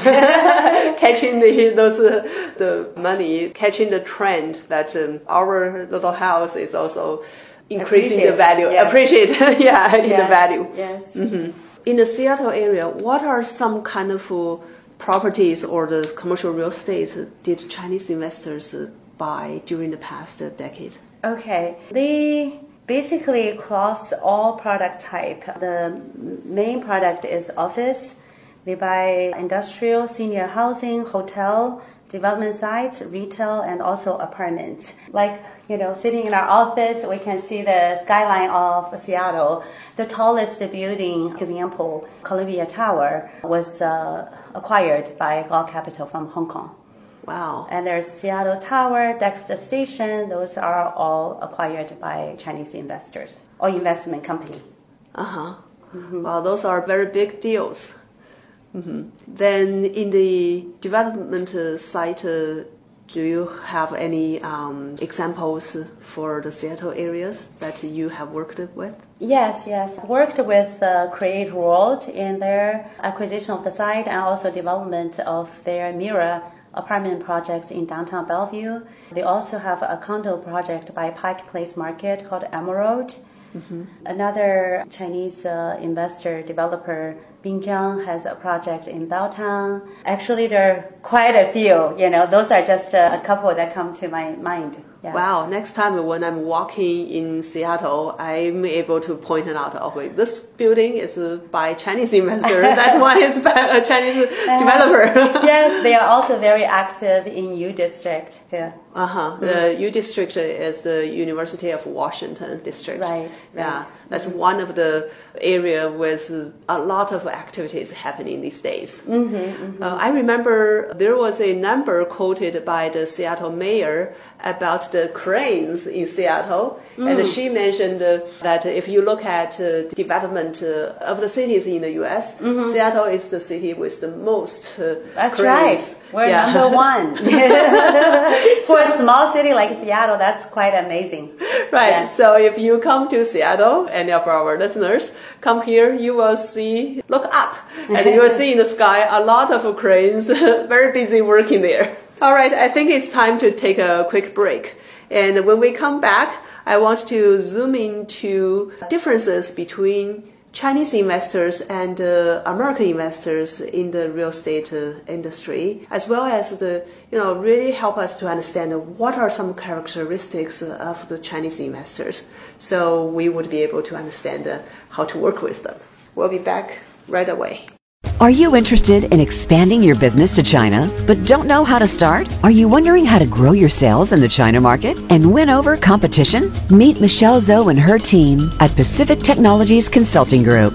catching 0.99 1.41
the 1.41 1.73
those 1.75 1.99
uh, 1.99 2.23
the 2.59 2.91
money, 2.97 3.51
catching 3.51 3.91
the 3.91 4.01
trend 4.01 4.57
that 4.69 4.95
um, 4.95 5.21
our 5.27 5.87
little 5.87 6.13
house 6.13 6.55
is 6.57 6.75
also 6.75 7.25
increasing 7.71 8.19
Appreciate. 8.19 8.31
the 8.31 8.37
value. 8.37 8.71
Yes. 8.71 8.89
Appreciate, 8.89 9.31
yeah, 9.61 9.97
in 9.97 10.11
the 10.11 10.27
value. 10.29 10.71
Yes. 10.75 11.03
Mm-hmm. 11.15 11.59
In 11.87 11.97
the 11.97 12.07
Seattle 12.07 12.51
area, 12.51 12.89
what 12.89 13.23
are 13.23 13.43
some 13.43 13.83
kind 13.83 14.13
of 14.13 14.31
uh, 14.31 14.57
properties 14.99 15.65
or 15.65 15.87
the 15.87 16.13
commercial 16.17 16.53
real 16.53 16.69
estate 16.69 17.15
did 17.43 17.71
Chinese 17.71 18.11
investors 18.11 18.75
buy 19.17 19.63
during 19.67 19.91
the 19.91 19.97
past 19.97 20.39
decade? 20.57 20.97
Okay, 21.25 21.77
they 21.91 22.61
basically 22.87 23.49
across 23.49 24.13
all 24.13 24.57
product 24.57 25.01
type. 25.03 25.45
The 25.61 26.01
main 26.45 26.83
product 26.83 27.25
is 27.25 27.51
office. 27.57 28.15
They 28.65 28.75
buy 28.75 29.33
industrial, 29.37 30.09
senior 30.09 30.47
housing, 30.47 31.05
hotel, 31.05 31.83
development 32.09 32.59
sites, 32.59 33.03
retail, 33.03 33.61
and 33.61 33.83
also 33.83 34.17
apartments. 34.17 34.95
Like, 35.13 35.43
you 35.69 35.77
know, 35.77 35.95
sitting 35.95 36.27
in 36.27 36.35
our 36.35 36.49
office, 36.49 37.05
we 37.07 37.19
can 37.19 37.41
see 37.41 37.63
the 37.63 38.01
skyline 38.05 38.51
of 38.51 38.99
Seattle. 39.01 39.65
The 39.97 40.07
tallest 40.07 40.59
building, 40.59 41.37
for 41.37 41.45
example, 41.45 42.09
Columbia 42.23 42.67
Tower, 42.67 43.31
was 43.43 43.83
uh, 43.83 44.31
acquired 44.55 45.17
by 45.19 45.45
Gaw 45.49 45.65
Capital 45.65 46.07
from 46.07 46.29
Hong 46.29 46.49
Kong. 46.49 46.75
Wow. 47.27 47.67
And 47.71 47.87
there's 47.87 48.07
Seattle 48.07 48.59
Tower, 48.59 49.19
Dexter 49.19 49.57
Station. 49.57 50.31
Those 50.31 50.57
are 50.57 50.95
all 50.95 51.39
acquired 51.43 52.01
by 52.01 52.37
Chinese 52.39 52.73
investors 52.73 53.43
or 53.59 53.69
investment 53.69 54.25
company. 54.25 54.63
Uh 55.15 55.25
huh. 55.25 55.55
Mm-hmm. 55.95 56.23
Wow, 56.23 56.41
those 56.41 56.65
are 56.65 56.87
very 56.87 57.07
big 57.07 57.41
deals. 57.43 57.98
Mm-hmm. 58.79 59.09
Then 59.27 59.85
in 59.85 60.11
the 60.11 60.67
development 60.81 61.81
site, 61.81 62.25
uh, 62.25 62.65
do 63.09 63.23
you 63.23 63.47
have 63.65 63.95
any 63.95 64.41
um, 64.43 64.97
examples 65.01 65.77
for 66.01 66.43
the 66.43 66.53
Seattle 66.53 66.93
areas 66.93 67.49
that 67.59 67.83
you 67.83 68.11
have 68.11 68.31
worked 68.31 68.61
with? 68.77 68.95
Yes, 69.19 69.65
yes. 69.67 69.99
Worked 70.05 70.39
with 70.39 70.83
uh, 70.83 71.09
Create 71.11 71.53
World 71.53 72.07
in 72.09 72.39
their 72.39 72.91
acquisition 73.03 73.53
of 73.53 73.65
the 73.65 73.71
site 73.71 74.07
and 74.07 74.21
also 74.21 74.51
development 74.51 75.19
of 75.21 75.49
their 75.65 75.93
Mira 75.93 76.53
apartment 76.75 77.25
projects 77.25 77.71
in 77.71 77.87
downtown 77.87 78.27
Bellevue. 78.29 78.83
They 79.11 79.23
also 79.23 79.59
have 79.59 79.83
a 79.83 79.99
condo 80.01 80.37
project 80.37 80.95
by 80.95 81.11
Pike 81.11 81.49
Place 81.51 81.77
Market 81.77 82.29
called 82.29 82.45
Emerald. 82.53 83.17
Mm-hmm. 83.59 84.07
Another 84.07 84.85
Chinese 84.91 85.45
uh, 85.45 85.79
investor 85.81 86.43
developer 86.43 87.17
Binjiang 87.45 88.05
has 88.05 88.25
a 88.25 88.35
project 88.35 88.87
in 88.87 89.09
Belltown. 89.09 89.83
Actually, 90.05 90.47
there 90.47 90.71
are 90.71 90.83
quite 91.03 91.35
a 91.35 91.53
few. 91.53 91.99
You 91.99 92.11
know, 92.11 92.27
those 92.27 92.51
are 92.51 92.65
just 92.65 92.95
a 92.95 93.21
couple 93.25 93.53
that 93.55 93.75
come 93.75 93.95
to 93.95 94.09
my 94.09 94.37
mind. 94.37 94.83
Yeah. 95.03 95.15
Wow! 95.15 95.47
Next 95.47 95.75
time 95.75 96.05
when 96.05 96.25
I'm 96.25 96.43
walking 96.43 97.09
in 97.09 97.43
Seattle, 97.45 98.17
I'm 98.19 98.65
able 98.65 99.01
to 99.03 99.15
point 99.15 99.47
it 99.47 99.55
out. 99.55 99.77
Okay, 99.77 100.09
this 100.09 100.41
building 100.41 100.95
is 100.95 101.17
by 101.53 101.75
Chinese 101.75 102.13
investor. 102.13 102.63
that 102.63 103.01
one 103.01 103.23
is 103.23 103.39
by 103.39 103.53
a 103.53 103.85
Chinese 103.85 104.17
developer. 104.59 105.05
yes, 105.47 105.85
they 105.85 105.95
are 105.95 106.09
also 106.09 106.41
very 106.41 106.65
active 106.65 107.29
in 107.29 107.57
U 107.57 107.73
District. 107.73 108.39
Yeah. 108.51 108.73
Uh 108.93 109.07
huh. 109.07 109.21
Mm-hmm. 109.21 109.47
The 109.47 109.81
U 109.83 109.91
District 109.93 110.37
is 110.37 110.83
the 110.83 111.07
University 111.07 111.71
of 111.71 111.87
Washington 111.87 112.61
district. 112.65 113.03
Right. 113.03 113.31
Yeah, 113.55 113.87
that's 114.09 114.27
mm-hmm. 114.27 114.39
one 114.39 114.59
of 114.59 114.75
the 114.75 115.11
area 115.41 115.89
with 115.91 116.31
a 116.69 116.79
lot 116.79 117.13
of 117.13 117.29
activities 117.29 117.93
happening 117.93 118.41
these 118.41 118.61
days. 118.61 119.01
Mm-hmm, 119.03 119.35
mm-hmm. 119.35 119.83
Uh, 119.83 119.95
I 119.95 120.09
remember 120.09 120.93
there 120.95 121.17
was 121.17 121.41
a 121.41 121.55
number 121.55 122.05
quoted 122.05 122.65
by 122.65 122.89
the 122.89 123.07
Seattle 123.07 123.53
mayor 123.53 124.15
about 124.43 124.88
the 124.93 125.09
cranes 125.15 125.87
in 125.87 126.07
Seattle, 126.07 126.81
mm. 126.97 127.09
and 127.11 127.27
she 127.27 127.49
mentioned 127.49 128.03
uh, 128.03 128.21
that 128.43 128.67
if 128.67 128.89
you 128.89 129.03
look 129.03 129.25
at 129.25 129.61
uh, 129.61 129.89
development 129.89 130.63
uh, 130.63 130.95
of 131.01 131.21
the 131.21 131.29
cities 131.29 131.67
in 131.67 131.83
the 131.83 131.93
U.S., 132.03 132.35
mm-hmm. 132.37 132.73
Seattle 132.73 133.05
is 133.05 133.29
the 133.29 133.41
city 133.41 133.75
with 133.75 134.01
the 134.01 134.09
most 134.09 134.79
uh, 134.79 134.97
That's 135.15 135.37
cranes. 135.37 135.47
right. 135.47 135.95
We're 136.13 136.29
yeah. 136.29 136.53
number 136.53 136.75
one. 136.75 137.17
For 138.67 138.81
a 138.81 138.97
small 138.99 139.33
city 139.33 139.53
like 139.53 139.79
Seattle, 139.81 140.17
that's 140.17 140.47
quite 140.47 140.75
amazing. 140.75 141.31
Right. 141.71 141.91
Yeah. 141.91 142.05
So 142.07 142.35
if 142.35 142.57
you 142.57 142.79
come 142.79 143.09
to 143.09 143.27
Seattle, 143.27 143.89
any 143.91 144.11
of 144.11 144.27
our 144.27 144.59
listeners 144.59 145.13
come 145.43 145.61
here, 145.61 145.93
you 145.93 146.15
will 146.15 146.37
see, 146.37 147.03
look 147.09 147.29
up, 147.35 147.57
and 147.91 148.07
you 148.07 148.23
will 148.23 148.31
see 148.31 148.53
in 148.53 148.59
the 148.59 148.65
sky 148.65 149.01
a 149.05 149.23
lot 149.23 149.53
of 149.53 149.77
cranes, 149.77 150.29
very 150.29 150.93
busy 150.93 151.21
working 151.21 151.61
there. 151.61 151.95
All 152.23 152.33
right, 152.33 152.53
I 152.53 152.69
think 152.69 152.91
it's 152.91 153.11
time 153.11 153.39
to 153.41 153.53
take 153.53 153.79
a 153.79 154.07
quick 154.09 154.35
break. 154.35 154.78
And 155.11 155.47
when 155.47 155.61
we 155.61 155.73
come 155.73 156.01
back, 156.01 156.43
I 156.67 156.77
want 156.77 157.09
to 157.09 157.41
zoom 157.41 157.75
into 157.75 158.73
differences 158.91 159.51
between 159.51 160.33
Chinese 160.53 160.95
investors 160.95 161.61
and 161.63 162.01
uh, 162.01 162.43
American 162.45 162.87
investors 162.87 163.61
in 163.61 163.91
the 163.91 164.11
real 164.11 164.31
estate 164.31 164.73
uh, 164.73 164.95
industry, 165.07 165.87
as 165.91 166.09
well 166.09 166.25
as 166.25 166.59
the, 166.59 166.85
you 167.13 167.19
know, 167.19 167.35
really 167.35 167.71
help 167.71 167.97
us 167.97 168.17
to 168.17 168.29
understand 168.29 168.99
what 168.99 169.15
are 169.15 169.31
some 169.31 169.55
characteristics 169.55 170.63
of 170.63 171.09
the 171.09 171.19
Chinese 171.19 171.61
investors 171.61 172.27
so 172.59 173.07
we 173.07 173.29
would 173.29 173.49
be 173.51 173.59
able 173.59 173.83
to 173.83 173.95
understand 173.95 174.47
uh, 174.49 174.59
how 174.91 175.05
to 175.05 175.19
work 175.19 175.43
with 175.43 175.63
them. 175.63 175.79
We'll 176.15 176.29
be 176.29 176.39
back 176.39 176.79
right 177.07 177.29
away. 177.29 177.69
Are 178.21 178.31
you 178.31 178.57
interested 178.57 179.05
in 179.15 179.21
expanding 179.21 179.81
your 179.81 179.95
business 179.97 180.35
to 180.35 180.43
China 180.43 180.93
but 181.07 181.25
don't 181.25 181.47
know 181.47 181.63
how 181.63 181.79
to 181.79 181.87
start? 181.87 182.27
Are 182.43 182.51
you 182.51 182.67
wondering 182.67 183.05
how 183.05 183.21
to 183.21 183.27
grow 183.27 183.53
your 183.53 183.69
sales 183.69 184.13
in 184.13 184.19
the 184.19 184.29
China 184.29 184.61
market 184.61 184.99
and 185.09 185.33
win 185.33 185.49
over 185.49 185.77
competition? 185.77 186.51
Meet 186.69 187.01
Michelle 187.01 187.41
Zhou 187.41 187.71
and 187.71 187.79
her 187.79 187.97
team 187.97 188.41
at 188.59 188.75
Pacific 188.75 189.21
Technologies 189.21 189.89
Consulting 189.89 190.43
Group. 190.43 190.75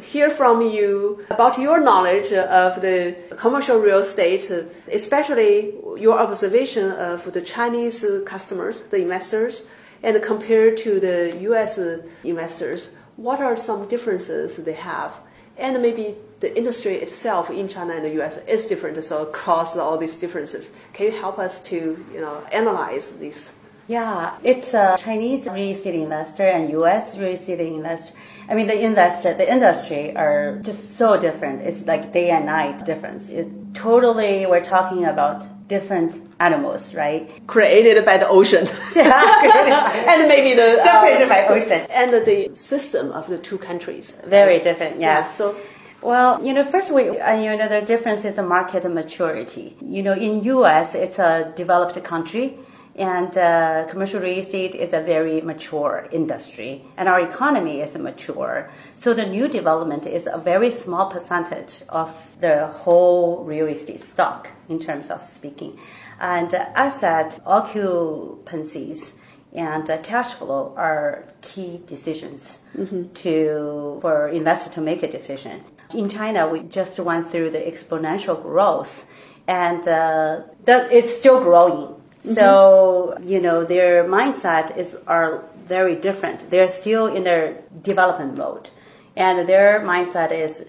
hear 0.11 0.29
from 0.29 0.61
you 0.61 1.25
about 1.29 1.57
your 1.57 1.79
knowledge 1.79 2.31
of 2.33 2.81
the 2.81 3.15
commercial 3.37 3.77
real 3.77 3.99
estate, 3.99 4.51
especially 4.91 5.73
your 5.97 6.19
observation 6.19 6.91
of 6.91 7.31
the 7.31 7.41
Chinese 7.41 8.05
customers, 8.25 8.75
the 8.91 8.97
investors, 8.97 9.67
And 10.03 10.21
compared 10.21 10.77
to 10.77 10.99
the 10.99 11.37
U.S. 11.41 11.79
investors, 12.23 12.95
what 13.17 13.39
are 13.39 13.55
some 13.55 13.87
differences 13.87 14.57
they 14.57 14.73
have? 14.73 15.13
And 15.57 15.79
maybe 15.81 16.15
the 16.39 16.57
industry 16.57 16.95
itself 16.95 17.51
in 17.51 17.67
China 17.67 17.93
and 17.93 18.05
the 18.05 18.13
U.S. 18.21 18.39
is 18.47 18.65
different. 18.65 19.03
So 19.03 19.21
across 19.21 19.77
all 19.77 19.97
these 19.97 20.15
differences, 20.15 20.71
can 20.93 21.07
you 21.07 21.11
help 21.11 21.37
us 21.37 21.61
to 21.63 22.03
you 22.13 22.21
know 22.21 22.43
analyze 22.51 23.11
these? 23.11 23.51
Yeah, 23.87 24.37
it's 24.43 24.73
a 24.73 24.95
Chinese 24.97 25.45
real 25.45 25.75
estate 25.75 25.95
investor 25.95 26.47
and 26.47 26.69
U.S. 26.71 27.17
real 27.17 27.33
estate 27.33 27.59
investor. 27.59 28.13
I 28.47 28.53
mean, 28.53 28.67
the 28.67 28.79
investor, 28.79 29.33
the 29.33 29.49
industry 29.51 30.15
are 30.15 30.59
just 30.61 30.97
so 30.97 31.19
different. 31.19 31.61
It's 31.61 31.85
like 31.85 32.13
day 32.13 32.29
and 32.31 32.45
night 32.45 32.85
difference. 32.85 33.29
It 33.29 33.47
totally, 33.73 34.45
we're 34.45 34.63
talking 34.63 35.05
about 35.05 35.45
different 35.67 36.15
animals, 36.39 36.93
right? 36.93 37.29
Created 37.47 38.03
by 38.05 38.17
the 38.17 38.27
ocean. 38.27 38.67
Yeah, 38.95 40.05
and 40.11 40.27
maybe 40.27 40.53
the 40.53 40.81
separated 40.83 41.25
uh, 41.25 41.29
by 41.29 41.47
ocean. 41.47 41.87
And 41.89 42.11
the 42.11 42.51
system 42.55 43.11
of 43.11 43.27
the 43.27 43.37
two 43.37 43.57
countries. 43.57 44.17
Very 44.25 44.59
different, 44.59 44.99
yes. 44.99 45.25
Yeah, 45.25 45.31
so 45.31 45.55
well, 46.01 46.43
you 46.43 46.53
know, 46.53 46.65
first 46.65 46.91
we, 46.91 47.19
uh, 47.19 47.35
you 47.35 47.55
know, 47.55 47.69
the 47.69 47.81
difference 47.81 48.25
is 48.25 48.35
the 48.35 48.43
market 48.43 48.83
maturity. 48.91 49.75
You 49.81 50.01
know, 50.01 50.13
in 50.13 50.43
U.S., 50.43 50.95
it's 50.95 51.19
a 51.19 51.53
developed 51.55 52.03
country, 52.03 52.57
and 52.95 53.37
uh, 53.37 53.87
commercial 53.89 54.19
real 54.19 54.39
estate 54.39 54.75
is 54.75 54.93
a 54.93 55.01
very 55.01 55.41
mature 55.41 56.07
industry, 56.11 56.83
and 56.97 57.07
our 57.07 57.21
economy 57.21 57.81
is 57.81 57.95
mature. 57.95 58.69
So 58.95 59.13
the 59.13 59.25
new 59.25 59.47
development 59.47 60.05
is 60.05 60.27
a 60.31 60.37
very 60.37 60.71
small 60.71 61.09
percentage 61.09 61.83
of 61.87 62.11
the 62.41 62.67
whole 62.67 63.43
real 63.45 63.67
estate 63.67 64.01
stock 64.01 64.49
in 64.67 64.79
terms 64.79 65.09
of 65.09 65.23
speaking, 65.23 65.79
and 66.19 66.53
uh, 66.53 66.65
asset 66.75 67.39
occupancies 67.45 69.13
and 69.53 69.89
uh, 69.89 69.97
cash 69.97 70.33
flow 70.33 70.73
are 70.77 71.25
key 71.41 71.81
decisions 71.85 72.57
mm-hmm. 72.77 73.11
to 73.13 73.97
for 74.01 74.29
investor 74.29 74.69
to 74.71 74.81
make 74.81 75.03
a 75.03 75.11
decision. 75.11 75.63
In 75.93 76.07
China, 76.09 76.47
we 76.47 76.61
just 76.61 76.97
went 76.99 77.29
through 77.31 77.51
the 77.51 77.59
exponential 77.59 78.41
growth, 78.41 79.05
and 79.47 79.85
uh, 79.87 80.41
that 80.65 80.91
it's 80.91 81.15
still 81.17 81.41
growing. 81.41 82.00
Mm-hmm. 82.23 82.35
So 82.35 83.17
you 83.23 83.39
know 83.39 83.63
their 83.63 84.03
mindset 84.03 84.77
is 84.77 84.95
are 85.07 85.43
very 85.65 85.95
different. 85.95 86.49
They're 86.49 86.67
still 86.67 87.07
in 87.07 87.23
their 87.23 87.61
development 87.81 88.37
mode, 88.37 88.69
and 89.15 89.47
their 89.47 89.79
mindset 89.81 90.31
is 90.31 90.63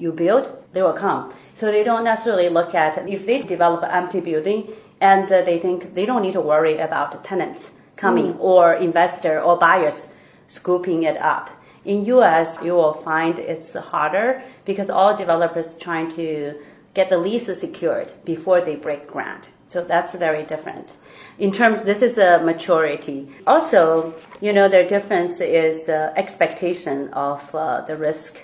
you 0.00 0.12
build, 0.12 0.50
they 0.72 0.82
will 0.82 0.94
come. 0.94 1.32
So 1.54 1.70
they 1.70 1.84
don't 1.84 2.04
necessarily 2.04 2.48
look 2.48 2.74
at 2.74 3.08
if 3.08 3.26
they 3.26 3.42
develop 3.42 3.82
an 3.82 3.90
empty 3.90 4.20
building 4.20 4.72
and 5.00 5.30
uh, 5.30 5.42
they 5.42 5.58
think 5.58 5.94
they 5.94 6.06
don't 6.06 6.22
need 6.22 6.32
to 6.32 6.40
worry 6.40 6.78
about 6.78 7.22
tenants 7.22 7.70
coming 7.96 8.34
mm. 8.34 8.40
or 8.40 8.74
investor 8.74 9.40
or 9.40 9.58
buyers 9.58 10.06
scooping 10.48 11.02
it 11.02 11.16
up. 11.18 11.50
In 11.84 12.04
US, 12.06 12.58
you 12.62 12.72
will 12.72 12.94
find 12.94 13.38
it's 13.38 13.74
harder 13.74 14.42
because 14.64 14.90
all 14.90 15.16
developers 15.16 15.74
trying 15.78 16.10
to 16.12 16.54
get 16.94 17.08
the 17.08 17.18
lease 17.18 17.46
secured 17.58 18.12
before 18.24 18.60
they 18.60 18.76
break 18.76 19.06
ground. 19.06 19.48
So 19.70 19.82
that's 19.82 20.14
very 20.14 20.42
different. 20.44 20.90
In 21.38 21.52
terms, 21.52 21.82
this 21.82 22.02
is 22.02 22.18
a 22.18 22.38
maturity. 22.44 23.28
Also, 23.46 24.14
you 24.40 24.52
know, 24.52 24.68
their 24.68 24.86
difference 24.86 25.40
is 25.40 25.88
uh, 25.88 26.12
expectation 26.16 27.08
of 27.12 27.54
uh, 27.54 27.80
the 27.82 27.96
risk 27.96 28.34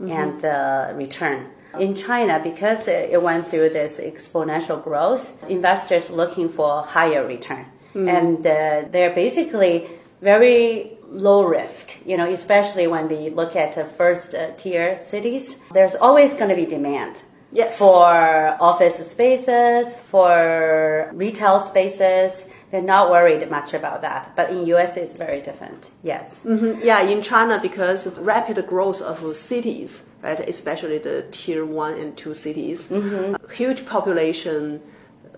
mm-hmm. 0.00 0.10
and 0.10 0.40
the 0.40 0.92
return. 0.94 1.50
In 1.78 1.94
China, 1.94 2.40
because 2.42 2.86
it 2.88 3.22
went 3.22 3.46
through 3.46 3.70
this 3.70 3.98
exponential 3.98 4.82
growth, 4.82 5.32
investors 5.48 6.10
looking 6.10 6.48
for 6.50 6.82
higher 6.82 7.26
return. 7.26 7.64
Mm. 7.94 8.08
And 8.18 8.46
uh, 8.46 8.88
they're 8.90 9.14
basically 9.14 9.88
very 10.20 10.98
low 11.08 11.44
risk, 11.44 11.92
you 12.04 12.16
know, 12.16 12.30
especially 12.30 12.86
when 12.86 13.08
they 13.08 13.30
look 13.30 13.54
at 13.56 13.78
uh, 13.78 13.84
first 13.84 14.34
uh, 14.34 14.52
tier 14.56 14.98
cities. 14.98 15.56
There's 15.72 15.94
always 15.94 16.34
going 16.34 16.50
to 16.50 16.56
be 16.56 16.66
demand. 16.66 17.16
Yes. 17.52 17.76
For 17.76 18.56
office 18.60 19.06
spaces, 19.10 19.94
for 20.08 21.10
retail 21.12 21.60
spaces, 21.60 22.44
they're 22.70 22.80
not 22.80 23.10
worried 23.10 23.48
much 23.50 23.74
about 23.74 24.00
that. 24.00 24.34
But 24.34 24.50
in 24.50 24.66
US, 24.66 24.96
it's 24.96 25.16
very 25.16 25.42
different. 25.42 25.90
Yes. 26.02 26.34
Mm-hmm. 26.44 26.80
Yeah, 26.82 27.02
in 27.02 27.22
China, 27.22 27.60
because 27.60 28.06
of 28.06 28.16
rapid 28.18 28.66
growth 28.66 29.02
of 29.02 29.36
cities, 29.36 30.02
right, 30.22 30.40
especially 30.40 30.98
the 30.98 31.26
tier 31.30 31.66
one 31.66 31.94
and 31.94 32.16
two 32.16 32.32
cities, 32.32 32.88
mm-hmm. 32.88 33.34
huge 33.52 33.84
population 33.84 34.80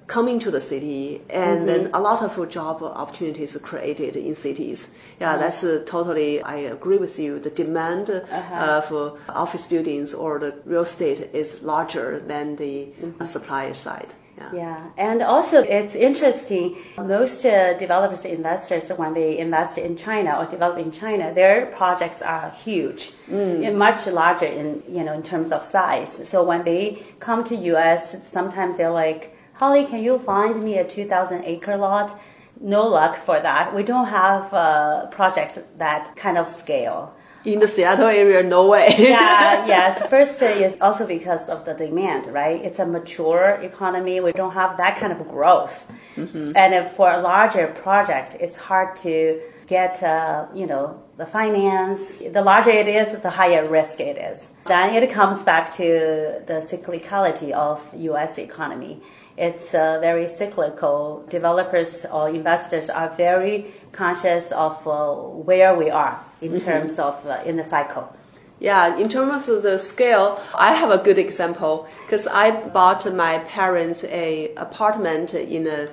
coming 0.07 0.39
to 0.41 0.51
the 0.51 0.61
city, 0.61 1.23
and 1.31 1.59
mm-hmm. 1.59 1.67
then 1.67 1.91
a 1.95 2.01
lot 2.01 2.23
of 2.23 2.49
job 2.49 2.83
opportunities 2.83 3.57
created 3.63 4.17
in 4.17 4.35
cities. 4.35 4.89
Yeah, 5.21 5.33
uh-huh. 5.33 5.39
that's 5.39 5.65
uh, 5.65 5.83
totally. 5.87 6.43
I 6.43 6.57
agree 6.57 6.99
with 6.99 7.19
you. 7.19 7.39
The 7.39 7.51
demand 7.51 8.11
uh-huh. 8.11 8.83
for 8.83 9.19
office 9.29 9.67
buildings 9.67 10.13
or 10.13 10.39
the 10.39 10.55
real 10.65 10.83
estate 10.83 11.31
is 11.33 11.63
larger 11.63 12.21
than 12.21 12.57
the 12.57 12.89
mm-hmm. 13.01 13.25
supply 13.25 13.73
side. 13.73 14.15
Yeah. 14.37 14.53
yeah. 14.53 14.91
and 14.97 15.23
also 15.23 15.63
it's 15.63 15.95
interesting. 15.95 16.77
Most 16.99 17.47
uh, 17.47 17.75
developers, 17.75 18.25
investors, 18.25 18.89
when 18.97 19.15
they 19.15 19.39
invest 19.39 19.79
in 19.79 19.97
China 19.97 20.39
or 20.39 20.47
develop 20.47 20.79
in 20.79 20.91
China, 20.91 21.33
their 21.33 21.67
projects 21.67 22.21
are 22.21 22.51
huge, 22.51 23.13
mm. 23.31 23.75
much 23.77 24.07
larger 24.09 24.47
in 24.47 24.83
you 24.89 25.05
know 25.05 25.13
in 25.13 25.23
terms 25.23 25.53
of 25.53 25.63
size. 25.71 26.29
So 26.29 26.43
when 26.43 26.65
they 26.65 27.03
come 27.21 27.45
to 27.45 27.55
U.S., 27.55 28.17
sometimes 28.31 28.77
they're 28.77 28.91
like, 28.91 29.34
Holly, 29.55 29.87
can 29.87 30.03
you 30.03 30.19
find 30.19 30.63
me 30.65 30.79
a 30.79 30.85
2,000 30.85 31.45
acre 31.45 31.77
lot? 31.77 32.21
No 32.61 32.89
luck 32.89 33.17
for 33.17 33.41
that. 33.41 33.75
We 33.75 33.85
don't 33.85 34.07
have 34.09 34.53
a 34.53 35.09
project 35.13 35.61
that 35.79 36.17
kind 36.17 36.39
of 36.39 36.49
scale. 36.49 37.15
In 37.45 37.61
the 37.61 37.69
Seattle 37.69 38.07
area, 38.07 38.43
no 38.43 38.67
way. 38.67 38.89
yeah, 38.99 39.67
yes. 39.75 40.09
First 40.09 40.43
is 40.43 40.77
also 40.81 41.07
because 41.07 41.47
of 41.49 41.65
the 41.67 41.75
demand, 41.75 42.27
right? 42.29 42.61
It's 42.65 42.79
a 42.79 42.87
mature 42.87 43.61
economy. 43.63 44.19
We 44.21 44.33
don't 44.33 44.55
have 44.55 44.77
that 44.79 44.99
kind 44.99 45.13
of 45.13 45.29
growth. 45.29 45.87
Mm-hmm. 46.17 46.57
And 46.57 46.91
for 46.91 47.13
a 47.13 47.21
larger 47.21 47.69
project, 47.69 48.37
it's 48.41 48.57
hard 48.57 48.97
to 48.99 49.41
get, 49.67 50.03
uh, 50.03 50.47
you 50.55 50.67
know, 50.67 51.01
the 51.17 51.27
finance. 51.27 52.19
The 52.19 52.43
larger 52.43 52.71
it 52.71 52.89
is, 52.89 53.21
the 53.21 53.31
higher 53.31 53.69
risk 53.69 54.01
it 54.01 54.17
is. 54.17 54.49
Then 54.67 54.95
it 54.95 55.11
comes 55.11 55.45
back 55.45 55.73
to 55.77 56.43
the 56.47 56.67
cyclicality 56.67 57.53
of 57.53 57.79
U.S. 57.95 58.39
economy 58.39 59.03
it's 59.37 59.75
uh, 59.75 59.99
very 60.01 60.27
cyclical. 60.29 61.25
Developers 61.29 62.05
or 62.11 62.29
investors 62.29 62.89
are 62.89 63.11
very 63.17 63.75
conscious 63.93 64.51
of 64.53 64.87
uh, 64.87 65.13
where 65.13 65.77
we 65.77 65.91
are 65.91 66.19
in 66.41 66.53
mm-hmm. 66.53 66.65
terms 66.65 66.99
of 66.99 67.27
uh, 67.27 67.43
in 67.45 67.57
the 67.57 67.65
cycle. 67.65 68.15
Yeah, 68.61 68.97
in 68.97 69.09
terms 69.09 69.49
of 69.49 69.63
the 69.63 69.79
scale, 69.79 70.41
I 70.55 70.75
have 70.75 70.91
a 70.91 70.99
good 70.99 71.19
example 71.19 71.89
because 72.07 72.27
I 72.27 72.51
bought 72.51 73.13
my 73.13 73.39
parents 73.39 74.05
a 74.05 74.55
apartment 74.55 75.35
in 75.35 75.67
a 75.67 75.89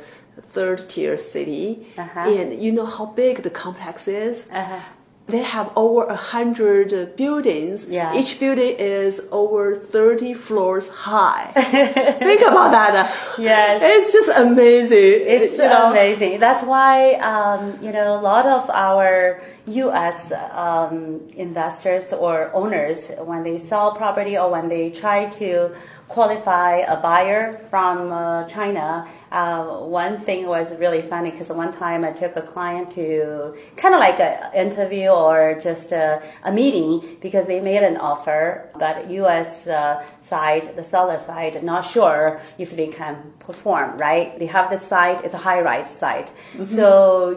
third 0.50 0.88
tier 0.88 1.18
city, 1.18 1.88
uh-huh. 1.98 2.20
and 2.20 2.62
you 2.62 2.72
know 2.72 2.86
how 2.86 3.08
big 3.08 3.44
the 3.44 3.50
complex 3.50 4.08
is. 4.08 4.48
Uh-huh 4.52 4.82
they 5.32 5.44
have 5.44 5.72
over 5.76 6.06
a 6.06 6.16
hundred 6.16 7.16
buildings. 7.16 7.86
Yeah. 7.86 8.16
Each 8.16 8.40
building 8.40 8.76
is 8.78 9.22
over 9.32 9.76
thirty 9.76 10.34
floors 10.34 10.90
high. 10.90 11.52
Think 12.20 12.42
about 12.42 12.72
that. 12.72 13.14
Yes. 13.38 13.82
It's 13.84 14.14
just 14.14 14.30
amazing. 14.38 14.98
It's 15.26 15.54
you 15.54 15.60
know? 15.60 15.92
amazing. 15.92 16.40
That's 16.40 16.64
why 16.64 17.14
um, 17.16 17.78
you 17.82 17.92
know 17.92 18.20
a 18.20 18.22
lot 18.22 18.46
of 18.46 18.70
our 18.70 19.42
U.S. 19.68 20.32
Um, 20.52 21.22
investors 21.36 22.12
or 22.14 22.54
owners, 22.54 23.12
when 23.20 23.44
they 23.44 23.58
sell 23.58 23.96
property 23.96 24.38
or 24.38 24.52
when 24.52 24.70
they 24.70 24.90
try 24.90 25.28
to 25.42 25.76
qualify 26.12 26.78
a 26.80 26.98
buyer 27.02 27.54
from 27.70 28.12
uh, 28.12 28.46
China, 28.46 29.08
uh, 29.32 29.64
one 30.04 30.20
thing 30.20 30.46
was 30.46 30.76
really 30.76 31.02
funny 31.02 31.32
because 31.32 31.48
one 31.48 31.72
time 31.72 32.04
I 32.04 32.12
took 32.12 32.36
a 32.36 32.42
client 32.42 32.92
to 32.92 33.56
kind 33.78 33.94
of 33.96 34.02
like 34.02 34.20
an 34.20 34.54
interview 34.54 35.08
or 35.08 35.58
just 35.60 35.94
a, 35.94 36.22
a, 36.44 36.52
meeting 36.52 37.18
because 37.22 37.48
they 37.48 37.62
made 37.62 37.84
an 37.84 37.96
offer, 37.96 38.70
but 38.78 39.10
U.S. 39.10 39.68
Uh, 39.68 40.06
side, 40.32 40.64
the 40.80 40.88
seller 40.94 41.20
side, 41.30 41.54
not 41.74 41.84
sure 41.96 42.40
if 42.58 42.70
they 42.80 42.88
can 43.00 43.16
perform, 43.48 43.88
right? 44.08 44.28
They 44.40 44.50
have 44.58 44.68
the 44.76 44.80
site, 44.80 45.20
it's 45.26 45.38
a 45.42 45.44
high 45.50 45.62
rise 45.72 45.92
site. 46.04 46.30
Mm-hmm. 46.32 46.74
So, 46.78 46.86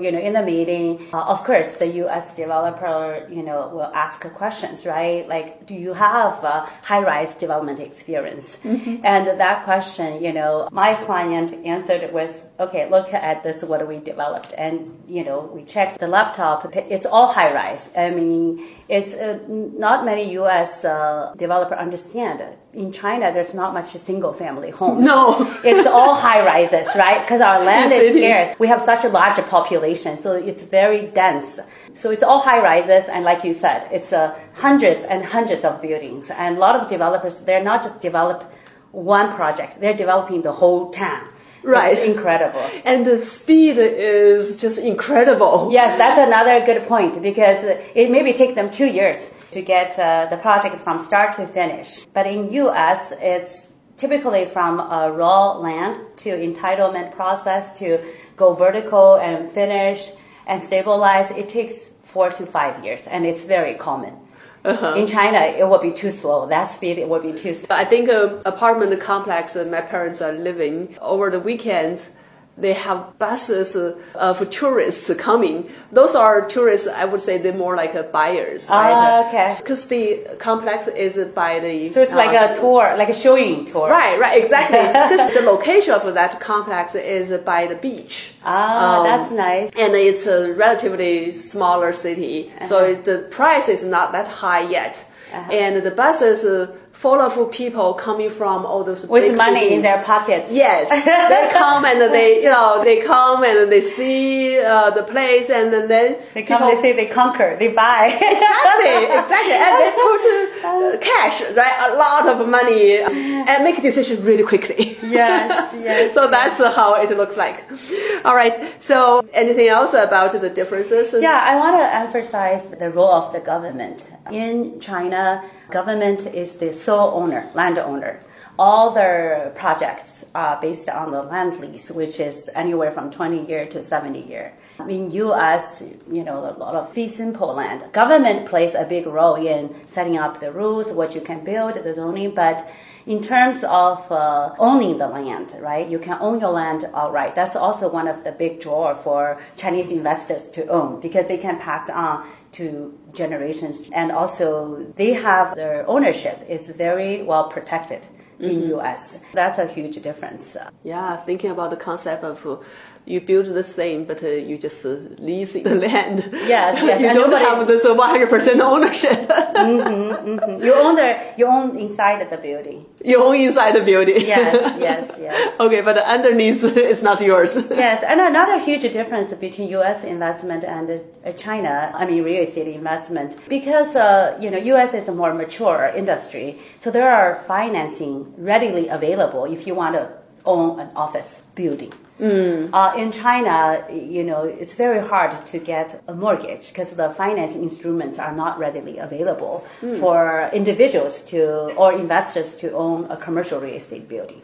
you 0.02 0.10
know, 0.12 0.22
in 0.28 0.32
the 0.38 0.44
meeting, 0.54 0.86
uh, 1.12 1.34
of 1.34 1.38
course, 1.48 1.70
the 1.82 1.90
US 2.04 2.24
developer, 2.42 3.00
you 3.36 3.42
know, 3.48 3.58
will 3.74 3.92
ask 4.04 4.16
questions, 4.42 4.86
right? 4.86 5.22
Like, 5.34 5.66
do 5.66 5.74
you 5.74 5.92
have 6.08 6.34
a 6.54 6.56
high 6.90 7.04
rise 7.12 7.32
development 7.44 7.80
experience? 7.90 8.46
Mm-hmm. 8.62 9.04
And 9.12 9.22
that 9.44 9.64
question, 9.68 10.22
you 10.26 10.32
know, 10.38 10.68
my 10.70 10.90
client 11.06 11.48
answered 11.74 12.12
with, 12.18 12.34
okay, 12.64 12.88
look 12.94 13.08
at 13.30 13.42
this, 13.42 13.56
what 13.70 13.80
we 13.90 13.96
developed. 14.12 14.52
And, 14.64 14.74
you 15.16 15.24
know, 15.24 15.38
we 15.56 15.60
checked 15.74 15.98
the 15.98 16.10
laptop, 16.18 16.58
it's 16.94 17.08
all 17.14 17.28
high 17.38 17.52
rise. 17.60 17.84
I 17.96 18.10
mean, 18.10 18.44
it's 18.88 19.14
uh, 19.14 19.38
not 19.86 20.04
many 20.04 20.24
US 20.42 20.84
uh, 20.84 21.34
developer 21.36 21.76
understand 21.86 22.38
in 22.74 22.92
China, 22.92 23.32
there's 23.32 23.54
not 23.54 23.72
much 23.72 23.92
single 23.92 24.32
family 24.32 24.70
homes. 24.70 25.04
No. 25.04 25.50
it's 25.64 25.86
all 25.86 26.14
high 26.14 26.44
rises, 26.44 26.88
right? 26.96 27.20
Because 27.20 27.40
our 27.40 27.62
land 27.70 27.90
Yes, 27.90 28.02
is 28.02 28.16
scarce. 28.16 28.58
We 28.58 28.68
have 28.68 28.82
such 28.82 29.04
a 29.04 29.08
large 29.08 29.36
population, 29.48 30.16
so 30.20 30.32
it's 30.32 30.64
very 30.64 31.06
dense. 31.06 31.60
So 31.94 32.10
it's 32.10 32.22
all 32.22 32.40
high 32.40 32.60
rises, 32.60 33.08
and 33.08 33.24
like 33.24 33.44
you 33.44 33.54
said, 33.54 33.88
it's 33.92 34.12
uh, 34.12 34.36
hundreds 34.54 35.04
and 35.04 35.24
hundreds 35.24 35.64
of 35.64 35.80
buildings. 35.80 36.30
And 36.30 36.56
a 36.56 36.60
lot 36.60 36.76
of 36.76 36.88
developers, 36.88 37.42
they're 37.42 37.62
not 37.62 37.82
just 37.84 38.00
develop 38.00 38.52
one 38.90 39.34
project; 39.34 39.80
they're 39.80 39.96
developing 39.96 40.42
the 40.42 40.52
whole 40.52 40.90
town. 40.90 41.28
Right. 41.64 41.96
It's 41.96 42.02
incredible. 42.02 42.60
And 42.84 43.06
the 43.06 43.24
speed 43.24 43.78
is 43.78 44.60
just 44.60 44.78
incredible. 44.78 45.70
Yes, 45.72 45.98
that's 45.98 46.18
another 46.18 46.64
good 46.64 46.86
point 46.86 47.20
because 47.22 47.64
it 47.94 48.10
maybe 48.10 48.32
take 48.32 48.54
them 48.54 48.70
two 48.70 48.86
years 48.86 49.16
to 49.52 49.62
get 49.62 49.98
uh, 49.98 50.26
the 50.30 50.36
project 50.36 50.80
from 50.80 51.04
start 51.04 51.36
to 51.36 51.46
finish. 51.46 52.06
But 52.12 52.26
in 52.26 52.52
U.S., 52.52 53.12
it's 53.20 53.68
typically 53.96 54.44
from 54.44 54.80
uh, 54.80 55.08
raw 55.08 55.56
land 55.58 55.98
to 56.16 56.30
entitlement 56.30 57.14
process 57.14 57.76
to 57.78 57.98
go 58.36 58.54
vertical 58.54 59.14
and 59.16 59.48
finish 59.50 60.10
and 60.46 60.62
stabilize. 60.62 61.30
It 61.30 61.48
takes 61.48 61.90
four 62.02 62.30
to 62.30 62.46
five 62.46 62.84
years, 62.84 63.00
and 63.06 63.24
it's 63.24 63.44
very 63.44 63.74
common. 63.74 64.14
In 64.64 65.06
China, 65.06 65.40
it 65.40 65.68
will 65.68 65.78
be 65.78 65.92
too 65.92 66.10
slow. 66.10 66.46
That 66.46 66.64
speed, 66.64 66.98
it 66.98 67.08
will 67.08 67.20
be 67.20 67.32
too 67.32 67.52
slow. 67.52 67.66
I 67.76 67.84
think 67.84 68.08
uh, 68.08 68.36
apartment 68.46 68.98
complex 69.00 69.52
that 69.52 69.70
my 69.70 69.82
parents 69.82 70.22
are 70.22 70.32
living 70.32 70.96
over 71.02 71.30
the 71.30 71.40
weekends. 71.40 72.08
They 72.56 72.72
have 72.74 73.18
buses 73.18 73.74
uh, 73.74 73.96
of 74.14 74.48
tourists 74.50 75.10
coming. 75.18 75.70
Those 75.90 76.14
are 76.14 76.46
tourists. 76.46 76.86
I 76.86 77.04
would 77.04 77.20
say 77.20 77.38
they're 77.38 77.52
more 77.52 77.74
like 77.76 77.96
uh, 77.96 78.02
buyers. 78.04 78.68
Ah, 78.70 79.26
okay. 79.26 79.54
Because 79.58 79.88
the 79.88 80.24
complex 80.38 80.86
is 80.86 81.16
by 81.34 81.58
the. 81.58 81.92
So 81.92 82.02
it's 82.02 82.12
like 82.14 82.30
uh, 82.40 82.52
a 82.54 82.60
tour, 82.60 82.94
like 82.96 83.08
a 83.08 83.14
showing 83.14 83.64
tour. 83.66 83.88
Right, 83.88 84.18
right, 84.20 84.40
exactly. 84.40 84.78
Because 85.08 85.34
the 85.34 85.42
location 85.42 85.94
of 85.94 86.14
that 86.14 86.38
complex 86.38 86.94
is 86.94 87.26
by 87.44 87.66
the 87.66 87.74
beach. 87.74 88.34
Ah, 88.44 89.00
Um, 89.00 89.04
that's 89.08 89.30
nice. 89.32 89.70
And 89.76 89.94
it's 89.94 90.24
a 90.26 90.52
relatively 90.54 91.32
smaller 91.32 91.92
city, 91.92 92.52
so 92.68 92.76
Uh-huh. 92.78 93.00
the 93.08 93.18
price 93.38 93.68
is 93.68 93.82
not 93.84 94.12
that 94.12 94.28
high 94.28 94.64
yet. 94.78 95.04
And 95.60 95.82
the 95.82 95.90
buses 95.90 96.44
full 96.94 97.20
of 97.20 97.50
people 97.52 97.92
coming 97.94 98.30
from 98.30 98.64
all 98.64 98.82
those 98.82 99.06
With 99.06 99.36
money 99.36 99.74
in 99.74 99.82
their 99.82 100.02
pockets. 100.04 100.50
Yes, 100.50 100.88
they 100.88 101.50
come 101.58 101.84
and 101.84 102.00
they, 102.00 102.42
you 102.42 102.48
know, 102.48 102.82
they 102.82 102.98
come 103.02 103.44
and 103.44 103.70
they 103.70 103.82
see 103.82 104.58
uh, 104.60 104.90
the 104.90 105.02
place, 105.02 105.50
and 105.50 105.72
then 105.72 106.16
They 106.32 106.42
come, 106.44 106.62
people- 106.62 106.74
they 106.74 106.80
say 106.80 106.92
they 106.96 107.06
conquer, 107.06 107.56
they 107.58 107.68
buy. 107.68 108.06
exactly, 108.34 108.96
exactly, 109.20 109.56
and 109.64 109.74
they 109.82 109.90
put 110.06 110.20
uh, 110.64 110.96
cash, 111.10 111.42
right, 111.60 111.76
a 111.90 111.96
lot 111.96 112.24
of 112.32 112.48
money, 112.48 112.98
and 113.50 113.64
make 113.64 113.76
a 113.78 113.82
decision 113.82 114.24
really 114.24 114.44
quickly. 114.44 114.96
Yes, 115.02 115.74
yes, 115.74 116.14
so 116.16 116.30
that's 116.30 116.58
uh, 116.60 116.72
how 116.72 116.94
it 117.02 117.10
looks 117.16 117.36
like. 117.36 117.64
All 118.24 118.34
right. 118.34 118.72
So, 118.80 119.26
anything 119.34 119.68
else 119.68 119.92
about 119.92 120.32
the 120.40 120.48
differences? 120.48 121.14
Yeah, 121.20 121.40
I 121.44 121.56
want 121.56 121.76
to 121.76 121.84
emphasize 121.94 122.62
the 122.82 122.90
role 122.90 123.12
of 123.12 123.32
the 123.32 123.40
government. 123.40 124.06
In 124.30 124.80
China, 124.80 125.44
government 125.70 126.26
is 126.26 126.54
the 126.56 126.72
sole 126.84 127.10
owner, 127.14 127.50
landowner. 127.54 128.20
All 128.56 128.92
their 128.92 129.52
projects 129.56 130.24
are 130.34 130.60
based 130.60 130.88
on 130.88 131.10
the 131.10 131.22
land 131.22 131.58
lease, 131.58 131.90
which 131.90 132.20
is 132.20 132.48
anywhere 132.54 132.92
from 132.92 133.10
20 133.10 133.46
year 133.46 133.66
to 133.66 133.82
70 133.82 134.20
year. 134.20 134.52
In 134.88 135.10
U.S., 135.10 135.82
you 136.10 136.22
know, 136.22 136.38
a 136.38 136.54
lot 136.58 136.74
of 136.74 136.92
fee 136.92 137.08
simple 137.08 137.54
land. 137.54 137.92
Government 137.92 138.46
plays 138.48 138.74
a 138.74 138.84
big 138.84 139.06
role 139.06 139.34
in 139.34 139.74
setting 139.88 140.16
up 140.16 140.40
the 140.40 140.52
rules, 140.52 140.88
what 140.88 141.14
you 141.14 141.20
can 141.20 141.44
build, 141.44 141.74
the 141.74 141.94
zoning, 141.94 142.34
but 142.34 142.68
in 143.06 143.22
terms 143.22 143.62
of 143.64 144.10
uh, 144.10 144.54
owning 144.58 144.98
the 144.98 145.06
land, 145.06 145.56
right? 145.60 145.88
You 145.88 145.98
can 145.98 146.16
own 146.20 146.40
your 146.40 146.50
land 146.50 146.88
outright. 146.94 147.34
That's 147.34 147.54
also 147.54 147.88
one 147.88 148.08
of 148.08 148.24
the 148.24 148.32
big 148.32 148.60
draw 148.60 148.94
for 148.94 149.40
Chinese 149.56 149.90
investors 149.90 150.48
to 150.50 150.66
own 150.68 151.00
because 151.00 151.26
they 151.26 151.38
can 151.38 151.58
pass 151.58 151.90
on 151.90 152.28
to 152.54 152.98
generations, 153.12 153.88
and 153.92 154.10
also 154.12 154.86
they 154.96 155.12
have 155.12 155.54
their 155.54 155.88
ownership 155.88 156.44
is 156.48 156.68
very 156.68 157.22
well 157.22 157.48
protected 157.48 158.06
in 158.40 158.50
mm-hmm. 158.50 158.68
U.S. 158.70 159.18
That's 159.32 159.58
a 159.58 159.66
huge 159.66 160.00
difference. 160.02 160.56
Yeah, 160.82 161.16
thinking 161.18 161.50
about 161.50 161.70
the 161.70 161.76
concept 161.76 162.24
of 162.24 162.44
you 163.06 163.20
build 163.20 163.46
this 163.46 163.68
thing, 163.68 164.04
but 164.04 164.22
uh, 164.22 164.28
you 164.28 164.56
just 164.58 164.84
uh, 164.86 164.96
lease 165.18 165.52
the 165.52 165.74
land. 165.86 166.28
Yes, 166.32 166.82
yes, 166.82 167.00
you 167.00 167.08
and 167.08 167.14
don't 167.18 167.30
nobody- 167.30 167.44
have 167.44 167.66
this 167.68 167.84
uh, 167.84 167.94
100% 167.94 168.60
ownership. 168.60 169.18
You 170.66 170.74
own 170.74 170.96
the 170.96 171.18
you 171.36 171.46
own 171.46 171.76
inside 171.78 172.28
the 172.30 172.36
building. 172.36 172.86
you 173.04 173.22
own 173.22 173.36
inside 173.36 173.72
the 173.74 173.80
building. 173.80 174.20
Yes, 174.20 174.76
yes, 174.80 175.04
yes. 175.20 175.60
okay, 175.60 175.80
but 175.82 175.98
underneath 175.98 176.64
is 176.94 177.02
not 177.02 177.20
yours. 177.20 177.54
Yes, 177.70 178.02
and 178.06 178.20
another 178.20 178.58
huge 178.58 178.82
difference 178.92 179.28
between 179.34 179.68
U.S. 179.78 180.04
investment 180.04 180.64
and 180.64 180.86
uh, 180.90 181.32
China, 181.32 181.92
I 181.94 182.06
mean 182.06 182.22
real 182.24 182.42
estate 182.46 182.68
investment, 182.68 183.36
because 183.48 183.94
uh, 183.96 184.36
you 184.40 184.50
know 184.50 184.58
U.S. 184.74 184.94
is 184.94 185.08
a 185.08 185.12
more 185.12 185.34
mature 185.34 185.92
industry, 185.94 186.58
so 186.80 186.90
there 186.90 187.10
are 187.10 187.36
financing 187.46 188.32
readily 188.38 188.88
available 188.88 189.44
if 189.44 189.66
you 189.66 189.74
want 189.74 189.94
to 189.96 190.04
own 190.46 190.80
an 190.80 190.90
office 190.96 191.42
building. 191.54 191.92
Uh, 192.20 192.94
in 192.96 193.10
China, 193.10 193.84
you 193.90 194.22
know, 194.22 194.44
it's 194.44 194.74
very 194.74 195.06
hard 195.06 195.46
to 195.48 195.58
get 195.58 196.02
a 196.06 196.14
mortgage 196.14 196.68
because 196.68 196.90
the 196.90 197.10
financing 197.10 197.62
instruments 197.62 198.18
are 198.18 198.34
not 198.34 198.58
readily 198.58 198.98
available 198.98 199.66
for 200.00 200.48
individuals 200.52 201.22
to 201.22 201.72
or 201.74 201.92
investors 201.92 202.54
to 202.56 202.72
own 202.72 203.10
a 203.10 203.16
commercial 203.16 203.60
real 203.60 203.74
estate 203.74 204.08
building. 204.08 204.42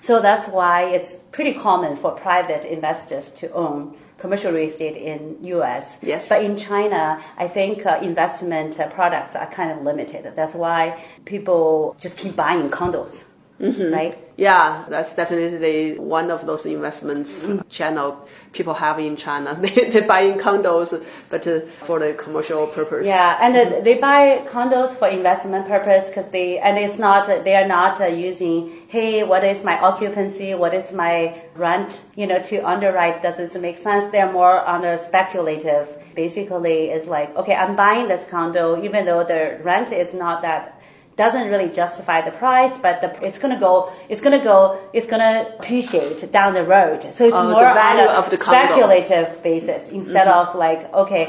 So 0.00 0.20
that's 0.20 0.48
why 0.48 0.84
it's 0.86 1.14
pretty 1.30 1.54
common 1.54 1.94
for 1.94 2.10
private 2.10 2.64
investors 2.64 3.30
to 3.36 3.52
own 3.52 3.94
commercial 4.18 4.52
real 4.52 4.68
estate 4.68 4.96
in 4.96 5.36
U.S. 5.44 5.96
Yes. 6.00 6.28
But 6.28 6.44
in 6.44 6.56
China, 6.56 7.22
I 7.36 7.46
think 7.48 7.86
uh, 7.86 7.98
investment 8.02 8.80
uh, 8.80 8.88
products 8.88 9.36
are 9.36 9.46
kind 9.50 9.70
of 9.70 9.82
limited. 9.82 10.32
That's 10.34 10.54
why 10.54 11.04
people 11.24 11.96
just 12.00 12.16
keep 12.16 12.34
buying 12.34 12.68
condos, 12.70 13.24
right? 13.62 14.18
Yeah, 14.36 14.86
that's 14.88 15.14
definitely 15.14 15.98
one 15.98 16.30
of 16.30 16.46
those 16.46 16.66
investments 16.66 17.44
channel 17.70 18.28
people 18.52 18.74
have 18.74 18.98
in 18.98 19.16
China. 19.16 19.58
They, 19.62 19.90
they 19.90 20.00
buy 20.00 20.22
in 20.22 20.38
condos, 20.38 21.02
but 21.30 21.46
uh, 21.46 21.60
for 21.82 21.98
the 21.98 22.14
commercial 22.14 22.66
purpose. 22.66 23.06
Yeah, 23.06 23.38
and 23.40 23.56
uh, 23.56 23.80
they 23.80 23.94
buy 23.98 24.42
condos 24.46 24.90
for 24.94 25.08
investment 25.08 25.68
purpose 25.68 26.08
because 26.08 26.28
they 26.30 26.58
and 26.58 26.76
it's 26.76 26.98
not 26.98 27.26
they 27.44 27.54
are 27.54 27.66
not 27.66 28.00
uh, 28.00 28.06
using 28.06 28.82
hey 28.88 29.22
what 29.22 29.44
is 29.44 29.62
my 29.64 29.78
occupancy 29.80 30.54
what 30.54 30.74
is 30.74 30.92
my 30.92 31.42
rent 31.54 32.00
you 32.16 32.26
know 32.26 32.42
to 32.42 32.56
underwrite 32.66 33.22
does 33.22 33.36
this 33.36 33.54
make 33.54 33.78
sense? 33.78 34.10
They're 34.10 34.32
more 34.32 34.60
on 34.64 34.84
a 34.84 35.02
speculative. 35.02 35.86
Basically, 36.14 36.90
it's 36.90 37.06
like 37.06 37.34
okay 37.36 37.54
I'm 37.54 37.76
buying 37.76 38.08
this 38.08 38.28
condo 38.28 38.82
even 38.82 39.06
though 39.06 39.24
the 39.24 39.60
rent 39.62 39.92
is 39.92 40.12
not 40.12 40.42
that 40.42 40.81
doesn't 41.24 41.48
really 41.54 41.70
justify 41.82 42.18
the 42.28 42.34
price, 42.44 42.74
but 42.86 42.94
the, 43.02 43.08
it's 43.26 43.38
gonna 43.42 43.60
go, 43.68 43.74
it's 44.10 44.22
gonna 44.26 44.42
go, 44.52 44.58
it's 44.96 45.08
gonna 45.12 45.34
appreciate 45.58 46.18
down 46.38 46.50
the 46.60 46.66
road. 46.76 47.00
So 47.16 47.20
it's 47.28 47.36
Oh, 47.36 47.50
more 47.50 47.66
on 47.66 47.98
a 48.06 48.08
of 48.20 48.24
the 48.34 48.38
condo. 48.38 48.58
speculative 48.58 49.28
basis 49.42 49.88
instead 49.98 50.28
of 50.38 50.46
like, 50.64 50.80
okay, 51.02 51.24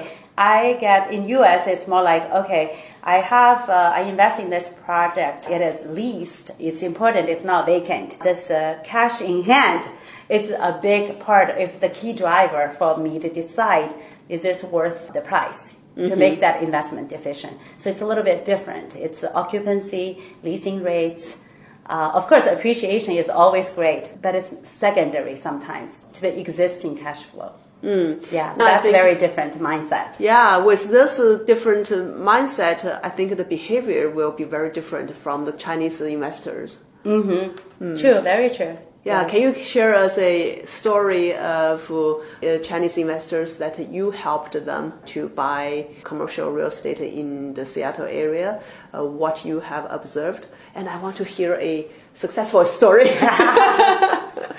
I 0.56 0.77
get 0.88 1.12
in 1.15 1.19
US, 1.38 1.67
it's 1.67 1.88
more 1.88 2.01
like, 2.01 2.23
okay, 2.41 2.63
I 3.03 3.17
have, 3.17 3.69
uh, 3.69 3.99
I 3.99 4.01
invest 4.13 4.39
in 4.39 4.49
this 4.49 4.67
project. 4.86 5.47
It 5.56 5.62
is 5.62 5.77
leased. 5.99 6.47
It's 6.67 6.82
important. 6.82 7.29
It's 7.29 7.43
not 7.43 7.65
vacant. 7.65 8.10
This 8.29 8.49
uh, 8.49 8.79
cash 8.84 9.21
in 9.21 9.43
hand 9.43 9.84
is 10.29 10.49
a 10.69 10.79
big 10.82 11.19
part. 11.19 11.49
If 11.65 11.79
the 11.79 11.89
key 11.89 12.13
driver 12.13 12.73
for 12.79 12.97
me 12.97 13.19
to 13.19 13.29
decide 13.41 13.93
is 14.29 14.41
this 14.41 14.63
worth 14.63 15.12
the 15.13 15.21
price 15.21 15.72
to 15.95 16.15
make 16.15 16.39
that 16.39 16.62
investment 16.63 17.10
decision. 17.10 17.51
So 17.77 17.89
it's 17.89 18.01
a 18.01 18.06
little 18.06 18.23
bit 18.23 18.45
different. 18.45 18.95
It's 18.95 19.23
occupancy, 19.23 20.21
leasing 20.43 20.84
rates. 20.84 21.38
Uh, 21.86 22.12
of 22.13 22.27
course, 22.27 22.45
appreciation 22.45 23.13
is 23.15 23.29
always 23.29 23.69
great, 23.71 24.10
but 24.21 24.36
it's 24.36 24.53
secondary 24.79 25.36
sometimes 25.36 26.06
to 26.13 26.21
the 26.21 26.39
existing 26.39 26.97
cash 26.97 27.21
flow. 27.23 27.51
Yeah, 27.84 28.53
so 28.53 28.60
No, 28.60 28.65
that's 28.65 28.84
think- 28.84 28.95
very 28.95 29.15
different 29.15 29.53
mindset. 29.60 30.15
Yeah, 30.17 30.58
with 30.63 30.89
this 30.89 31.19
uh, 31.19 31.39
different 31.45 31.91
uh, 31.91 31.97
mindset, 32.32 32.86
uh, 32.86 32.99
I 33.03 33.10
think 33.10 33.36
the 33.36 33.43
behavior 33.43 34.10
will 34.10 34.32
be 34.32 34.45
very 34.45 34.71
different 34.71 35.13
from 35.17 35.43
the 35.43 35.51
Chinese 35.51 35.99
investors. 35.99 36.77
True, 37.03 38.21
very 38.21 38.49
true. 38.49 38.77
Yeah, 39.05 39.25
can 39.27 39.41
you 39.41 39.53
share 39.61 39.95
us 39.95 40.17
a 40.17 40.63
story 40.65 41.35
of 41.35 41.91
uh, 41.91 42.59
Chinese 42.59 42.97
investors 42.97 43.57
that 43.57 43.91
you 43.91 44.11
helped 44.11 44.53
them 44.65 44.93
to 45.07 45.27
buy 45.27 45.87
commercial 46.03 46.49
real 46.51 46.67
estate 46.67 47.01
in 47.01 47.53
the 47.53 47.65
Seattle 47.65 48.05
area? 48.05 48.61
Uh, 48.93 49.03
what 49.03 49.43
you 49.43 49.59
have 49.59 49.87
observed, 49.89 50.47
and 50.73 50.87
I 50.87 50.97
want 51.01 51.17
to 51.17 51.25
hear 51.25 51.55
a 51.55 51.85
successful 52.13 52.65
story. 52.77 53.09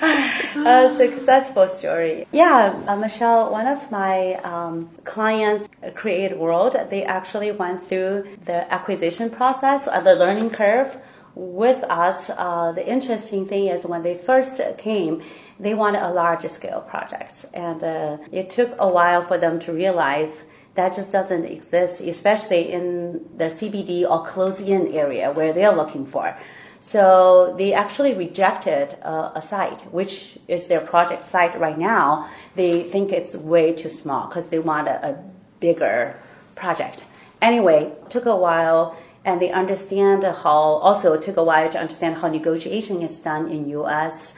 a 0.03 0.95
successful 0.95 1.67
story. 1.67 2.27
Yeah, 2.31 2.79
uh, 2.87 2.97
Michelle, 2.97 3.51
one 3.51 3.67
of 3.67 3.91
my 3.91 4.35
um, 4.45 4.91
clients, 5.05 5.71
uh, 5.83 5.89
Create 5.93 6.37
World, 6.37 6.77
they 6.91 7.03
actually 7.03 7.51
went 7.51 7.89
through 7.89 8.27
the 8.45 8.71
acquisition 8.71 9.31
process, 9.31 9.89
uh, 9.89 10.03
the 10.03 10.15
learning 10.15 10.51
curve 10.51 10.95
with 11.35 11.83
us, 11.85 12.31
uh, 12.31 12.73
the 12.73 12.87
interesting 12.87 13.47
thing 13.47 13.67
is 13.67 13.85
when 13.85 14.03
they 14.03 14.15
first 14.15 14.61
came, 14.79 15.23
they 15.59 15.75
wanted 15.75 16.03
a 16.03 16.11
large 16.11 16.47
scale 16.49 16.81
project. 16.83 17.47
And 17.53 17.83
uh, 17.83 18.19
it 18.31 18.51
took 18.51 18.75
a 18.79 18.89
while 18.89 19.23
for 19.23 19.39
them 19.39 19.59
to 19.61 19.73
realize 19.73 20.45
that 20.75 20.95
just 20.95 21.13
doesn't 21.13 21.45
exist, 21.45 22.01
especially 22.01 22.73
in 22.73 23.25
the 23.37 23.45
CBD 23.45 24.09
or 24.09 24.25
close 24.25 24.61
in 24.61 24.89
area 24.89 25.31
where 25.33 25.53
they're 25.53 25.75
looking 25.75 26.07
for. 26.07 26.37
So 26.81 27.55
they 27.57 27.73
actually 27.73 28.15
rejected 28.15 28.97
uh, 29.03 29.33
a 29.35 29.41
site, 29.41 29.83
which 29.93 30.39
is 30.49 30.67
their 30.67 30.81
project 30.81 31.27
site 31.27 31.59
right 31.59 31.79
now. 31.79 32.29
They 32.57 32.83
think 32.83 33.13
it's 33.13 33.35
way 33.35 33.73
too 33.73 33.89
small 33.89 34.29
because 34.29 34.49
they 34.49 34.59
want 34.59 34.89
a, 34.89 35.11
a 35.11 35.25
bigger 35.61 36.17
project. 36.55 37.05
Anyway, 37.41 37.93
took 38.11 38.27
a 38.27 38.37
while 38.37 38.97
and 39.25 39.41
they 39.41 39.51
understand 39.51 40.25
how 40.25 40.61
also 40.87 41.15
it 41.15 41.23
took 41.23 41.37
a 41.37 41.45
while 41.45 41.71
to 41.71 41.79
understand 41.79 42.17
how 42.17 42.29
negotiation 42.29 43.03
is 43.03 43.19
done 43.19 43.51
in 43.51 43.69
US 43.71 44.35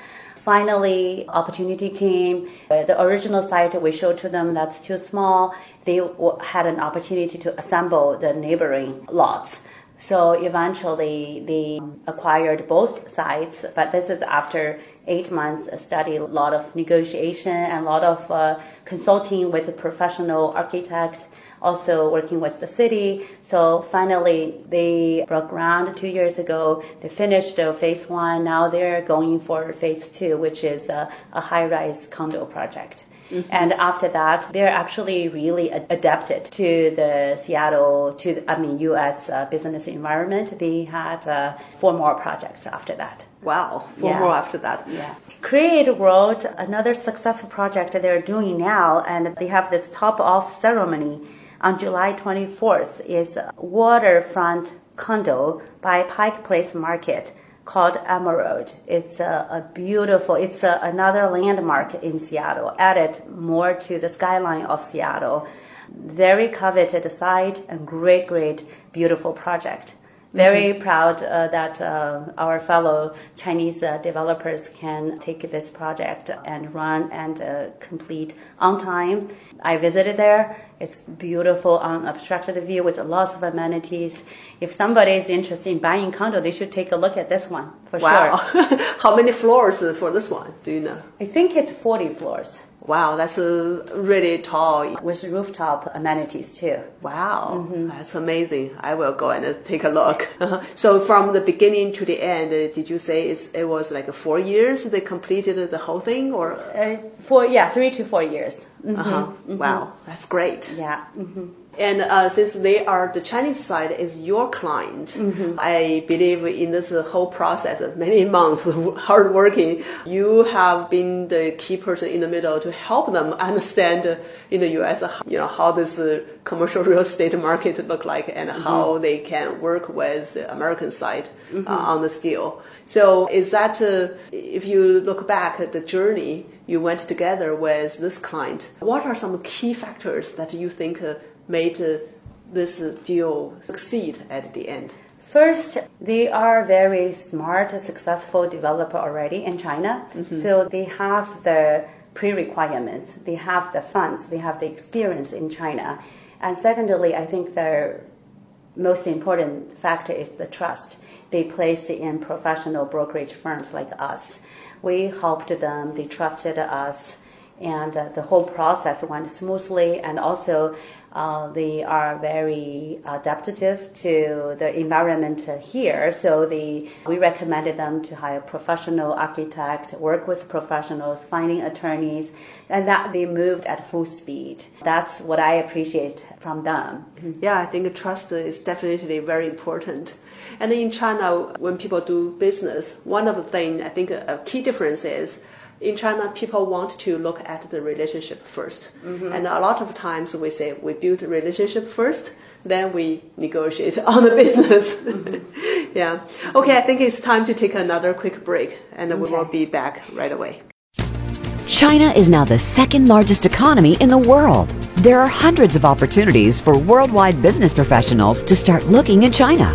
finally 0.46 1.28
opportunity 1.28 1.90
came. 1.90 2.48
The 2.68 2.96
original 3.02 3.42
site 3.42 3.82
we 3.82 3.90
showed 3.90 4.16
to 4.18 4.28
them 4.28 4.54
that's 4.54 4.78
too 4.78 4.96
small. 4.96 5.52
They 5.84 6.00
had 6.40 6.66
an 6.66 6.78
opportunity 6.78 7.36
to 7.38 7.58
assemble 7.58 8.16
the 8.16 8.32
neighboring 8.32 9.08
lots. 9.10 9.60
So 9.98 10.18
eventually 10.50 11.42
they 11.50 11.80
acquired 12.06 12.68
both 12.68 13.10
sites 13.10 13.64
but 13.74 13.90
this 13.90 14.08
is 14.08 14.22
after 14.22 14.78
eight 15.08 15.32
months 15.32 15.64
study 15.82 16.14
a 16.16 16.24
lot 16.24 16.52
of 16.54 16.62
negotiation 16.76 17.56
and 17.72 17.84
a 17.84 17.88
lot 17.94 18.04
of 18.04 18.30
uh, 18.30 18.60
consulting 18.84 19.50
with 19.50 19.66
a 19.68 19.72
professional 19.72 20.52
architect 20.52 21.26
also 21.62 22.10
working 22.10 22.40
with 22.40 22.60
the 22.60 22.66
city. 22.66 23.26
So 23.42 23.82
finally, 23.90 24.54
they 24.68 25.24
broke 25.26 25.48
ground 25.48 25.96
two 25.96 26.08
years 26.08 26.38
ago. 26.38 26.84
They 27.00 27.08
finished 27.08 27.58
uh, 27.58 27.72
phase 27.72 28.08
one. 28.08 28.44
Now 28.44 28.68
they're 28.68 29.02
going 29.02 29.40
for 29.40 29.72
phase 29.72 30.08
two, 30.08 30.36
which 30.36 30.64
is 30.64 30.88
a, 30.88 31.10
a 31.32 31.40
high-rise 31.40 32.06
condo 32.10 32.44
project. 32.44 33.04
Mm-hmm. 33.30 33.48
And 33.50 33.72
after 33.72 34.08
that, 34.08 34.52
they're 34.52 34.68
actually 34.68 35.28
really 35.28 35.70
adapted 35.70 36.44
to 36.52 36.92
the 36.94 37.40
Seattle, 37.42 38.14
to 38.18 38.34
the, 38.34 38.50
I 38.50 38.58
mean, 38.58 38.78
U.S. 38.78 39.28
Uh, 39.28 39.46
business 39.46 39.86
environment. 39.86 40.58
They 40.58 40.84
had 40.84 41.26
uh, 41.26 41.56
four 41.78 41.92
more 41.92 42.14
projects 42.14 42.66
after 42.66 42.94
that. 42.96 43.24
Wow, 43.42 43.88
four 43.98 44.10
yeah. 44.10 44.18
more 44.20 44.34
after 44.34 44.58
that. 44.58 44.88
Yeah. 44.88 45.14
Create 45.42 45.88
World, 45.96 46.46
another 46.56 46.94
successful 46.94 47.48
project 47.48 47.92
that 47.92 48.02
they're 48.02 48.22
doing 48.22 48.58
now, 48.58 49.00
and 49.06 49.34
they 49.36 49.46
have 49.48 49.70
this 49.70 49.90
top 49.92 50.20
off 50.20 50.60
ceremony 50.60 51.20
on 51.60 51.78
July 51.78 52.12
24th 52.12 53.04
is 53.06 53.38
waterfront 53.56 54.74
condo 54.96 55.62
by 55.80 56.02
Pike 56.02 56.44
Place 56.44 56.74
Market 56.74 57.34
called 57.64 57.98
Emerald. 58.06 58.74
It's 58.86 59.20
a, 59.20 59.46
a 59.50 59.70
beautiful, 59.74 60.36
it's 60.36 60.62
a, 60.62 60.78
another 60.82 61.28
landmark 61.28 61.94
in 62.02 62.18
Seattle, 62.18 62.74
added 62.78 63.22
more 63.28 63.74
to 63.74 63.98
the 63.98 64.08
skyline 64.08 64.64
of 64.66 64.84
Seattle. 64.84 65.46
Very 65.88 66.48
coveted 66.48 67.10
site 67.10 67.64
and 67.68 67.86
great, 67.86 68.26
great, 68.26 68.64
beautiful 68.92 69.32
project. 69.32 69.96
Very 70.32 70.72
mm-hmm. 70.72 70.82
proud 70.82 71.22
uh, 71.22 71.48
that 71.48 71.80
uh, 71.80 72.32
our 72.36 72.60
fellow 72.60 73.14
Chinese 73.36 73.82
uh, 73.82 73.98
developers 73.98 74.68
can 74.70 75.18
take 75.18 75.50
this 75.50 75.70
project 75.70 76.30
and 76.44 76.74
run 76.74 77.10
and 77.12 77.40
uh, 77.40 77.66
complete 77.80 78.34
on 78.58 78.78
time. 78.78 79.28
I 79.62 79.76
visited 79.76 80.16
there. 80.16 80.62
It's 80.78 81.00
beautiful, 81.00 81.78
unobstructed 81.78 82.62
view 82.64 82.82
with 82.82 82.98
lots 82.98 83.32
of 83.32 83.42
amenities. 83.42 84.24
If 84.60 84.74
somebody 84.74 85.12
is 85.12 85.28
interested 85.28 85.70
in 85.70 85.78
buying 85.78 86.12
condo, 86.12 86.40
they 86.40 86.50
should 86.50 86.70
take 86.70 86.92
a 86.92 86.96
look 86.96 87.16
at 87.16 87.30
this 87.30 87.48
one 87.48 87.72
for 87.86 87.98
wow. 87.98 88.36
sure. 88.52 88.76
How 88.98 89.16
many 89.16 89.32
floors 89.32 89.78
for 89.78 90.10
this 90.10 90.28
one? 90.28 90.52
Do 90.64 90.72
you 90.72 90.80
know? 90.80 91.02
I 91.18 91.24
think 91.24 91.56
it's 91.56 91.72
40 91.72 92.10
floors. 92.10 92.60
Wow, 92.80 93.16
that's 93.16 93.38
really 93.38 94.38
tall. 94.38 94.96
With 95.02 95.24
rooftop 95.24 95.90
amenities 95.94 96.52
too. 96.54 96.78
Wow, 97.02 97.66
mm-hmm. 97.68 97.88
that's 97.88 98.14
amazing. 98.14 98.76
I 98.80 98.94
will 98.94 99.12
go 99.12 99.30
and 99.30 99.64
take 99.64 99.84
a 99.84 99.88
look. 99.88 100.28
so 100.74 101.00
from 101.00 101.32
the 101.32 101.40
beginning 101.40 101.92
to 101.94 102.04
the 102.04 102.22
end, 102.22 102.52
uh, 102.52 102.72
did 102.74 102.88
you 102.88 102.98
say 102.98 103.30
it 103.30 103.64
was 103.64 103.90
like 103.90 104.12
four 104.12 104.38
years 104.38 104.84
they 104.84 105.00
completed 105.00 105.70
the 105.70 105.78
whole 105.78 106.00
thing 106.00 106.32
or? 106.32 106.54
Uh, 106.76 106.98
four, 107.18 107.46
yeah, 107.46 107.70
three 107.70 107.90
to 107.90 108.04
four 108.04 108.22
years. 108.22 108.66
Mm-hmm. 108.84 109.00
Uh-huh. 109.00 109.26
Mm-hmm. 109.26 109.58
Wow, 109.58 109.92
that's 110.06 110.26
great. 110.26 110.70
Yeah. 110.76 111.04
And 111.78 112.00
uh, 112.00 112.28
since 112.30 112.54
they 112.54 112.84
are 112.86 113.10
the 113.12 113.20
Chinese 113.20 113.62
side 113.62 113.90
is 113.90 114.18
your 114.18 114.50
client, 114.50 115.10
mm-hmm. 115.10 115.58
I 115.58 116.04
believe 116.08 116.44
in 116.44 116.70
this 116.70 116.90
whole 116.90 117.26
process 117.26 117.80
of 117.80 117.96
many 117.96 118.24
months 118.38 118.66
of 118.66 118.96
hard 118.96 119.34
working, 119.34 119.84
you 120.04 120.44
have 120.44 120.90
been 120.90 121.28
the 121.28 121.54
key 121.58 121.76
person 121.76 122.08
in 122.08 122.20
the 122.20 122.28
middle 122.28 122.60
to 122.60 122.72
help 122.72 123.12
them 123.12 123.32
understand 123.34 124.06
uh, 124.06 124.16
in 124.50 124.60
the 124.60 124.68
U.S. 124.80 125.02
you 125.26 125.38
know 125.38 125.48
how 125.48 125.72
this 125.72 125.98
uh, 125.98 126.20
commercial 126.44 126.82
real 126.90 127.00
estate 127.00 127.38
market 127.38 127.86
look 127.86 128.04
like 128.04 128.28
and 128.28 128.48
mm-hmm. 128.48 128.62
how 128.62 128.98
they 128.98 129.18
can 129.18 129.60
work 129.60 129.88
with 129.88 130.34
the 130.34 130.50
American 130.50 130.90
side 130.90 131.28
uh, 131.50 131.54
mm-hmm. 131.54 131.68
on 131.68 132.02
this 132.02 132.18
deal. 132.20 132.62
So 132.86 133.26
is 133.26 133.50
that 133.50 133.82
uh, 133.82 134.14
if 134.30 134.64
you 134.64 135.00
look 135.00 135.26
back 135.26 135.60
at 135.60 135.72
the 135.72 135.80
journey 135.80 136.46
you 136.66 136.80
went 136.80 137.06
together 137.06 137.54
with 137.54 137.98
this 137.98 138.18
client, 138.18 138.70
what 138.80 139.04
are 139.04 139.14
some 139.14 139.42
key 139.42 139.74
factors 139.74 140.32
that 140.32 140.52
you 140.54 140.68
think 140.68 141.02
uh, 141.02 141.14
made 141.48 141.80
uh, 141.80 141.98
this 142.52 142.78
deal 143.04 143.56
succeed 143.62 144.22
at 144.30 144.54
the 144.54 144.68
end? 144.68 144.92
First, 145.18 145.78
they 146.00 146.28
are 146.28 146.64
very 146.64 147.12
smart, 147.12 147.70
successful 147.70 148.48
developer 148.48 148.96
already 148.96 149.44
in 149.44 149.58
China. 149.58 150.06
Mm-hmm. 150.14 150.40
So 150.40 150.68
they 150.70 150.84
have 150.84 151.42
the 151.42 151.84
pre-requirements, 152.14 153.12
they 153.24 153.34
have 153.34 153.72
the 153.72 153.80
funds, 153.80 154.26
they 154.26 154.38
have 154.38 154.60
the 154.60 154.66
experience 154.66 155.32
in 155.32 155.50
China. 155.50 156.02
And 156.40 156.56
secondly, 156.56 157.14
I 157.14 157.26
think 157.26 157.54
the 157.54 158.00
most 158.76 159.06
important 159.06 159.76
factor 159.78 160.12
is 160.12 160.28
the 160.30 160.46
trust 160.46 160.96
they 161.30 161.44
placed 161.44 161.90
in 161.90 162.18
professional 162.18 162.84
brokerage 162.84 163.32
firms 163.32 163.72
like 163.72 163.90
us. 163.98 164.40
We 164.82 165.06
helped 165.06 165.48
them, 165.48 165.94
they 165.96 166.06
trusted 166.06 166.58
us, 166.58 167.16
and 167.60 167.96
uh, 167.96 168.10
the 168.10 168.22
whole 168.22 168.44
process 168.44 169.02
went 169.02 169.30
smoothly. 169.30 169.98
And 170.00 170.18
also, 170.18 170.76
uh, 171.12 171.48
they 171.52 171.82
are 171.82 172.18
very 172.18 172.98
adaptive 173.04 173.92
to 173.94 174.56
the 174.58 174.74
environment 174.76 175.40
here. 175.62 176.12
So 176.12 176.46
they, 176.46 176.90
we 177.06 177.18
recommended 177.18 177.78
them 177.78 178.02
to 178.04 178.16
hire 178.16 178.40
professional 178.40 179.12
architect, 179.12 179.94
work 179.94 180.28
with 180.28 180.48
professionals, 180.48 181.24
finding 181.24 181.62
attorneys, 181.62 182.32
and 182.68 182.86
that 182.88 183.12
they 183.12 183.24
moved 183.26 183.64
at 183.64 183.88
full 183.88 184.06
speed. 184.06 184.64
That's 184.82 185.20
what 185.20 185.40
I 185.40 185.54
appreciate 185.54 186.26
from 186.38 186.64
them. 186.64 187.06
Yeah, 187.40 187.60
I 187.60 187.66
think 187.66 187.94
trust 187.94 188.32
is 188.32 188.58
definitely 188.58 189.18
very 189.20 189.46
important. 189.46 190.14
And 190.60 190.72
in 190.72 190.90
China, 190.90 191.54
when 191.58 191.78
people 191.78 192.00
do 192.00 192.32
business, 192.38 192.96
one 193.04 193.28
of 193.28 193.36
the 193.36 193.42
things 193.42 193.82
I 193.82 193.88
think 193.88 194.10
a 194.10 194.40
key 194.44 194.62
difference 194.62 195.04
is 195.04 195.40
in 195.80 195.96
China, 195.96 196.30
people 196.34 196.66
want 196.66 196.98
to 197.00 197.18
look 197.18 197.40
at 197.44 197.70
the 197.70 197.80
relationship 197.80 198.46
1st 198.46 198.90
mm-hmm. 199.04 199.32
And 199.32 199.46
a 199.46 199.60
lot 199.60 199.82
of 199.82 199.94
times 199.94 200.34
we 200.34 200.50
say 200.50 200.72
we 200.74 200.94
build 200.94 201.22
a 201.22 201.28
relationship 201.28 201.88
first, 201.88 202.32
then 202.64 202.92
we 202.92 203.22
negotiate 203.36 203.98
on 204.14 204.24
the 204.24 204.30
business. 204.30 204.94
Mm-hmm. 204.94 205.92
yeah. 205.94 206.20
Okay, 206.54 206.76
I 206.76 206.80
think 206.80 207.00
it's 207.00 207.20
time 207.20 207.44
to 207.46 207.54
take 207.54 207.74
another 207.74 208.14
quick 208.14 208.44
break 208.44 208.78
and 208.92 209.12
okay. 209.12 209.20
we 209.20 209.30
will 209.30 209.44
be 209.44 209.64
back 209.64 210.02
right 210.12 210.32
away. 210.32 210.62
China 211.66 212.12
is 212.12 212.30
now 212.30 212.44
the 212.44 212.58
second 212.58 213.08
largest 213.08 213.44
economy 213.44 213.96
in 214.00 214.08
the 214.08 214.16
world. 214.16 214.68
There 214.98 215.20
are 215.20 215.26
hundreds 215.26 215.74
of 215.74 215.84
opportunities 215.84 216.60
for 216.60 216.78
worldwide 216.78 217.42
business 217.42 217.74
professionals 217.74 218.42
to 218.44 218.54
start 218.54 218.86
looking 218.86 219.24
in 219.24 219.32
China. 219.32 219.74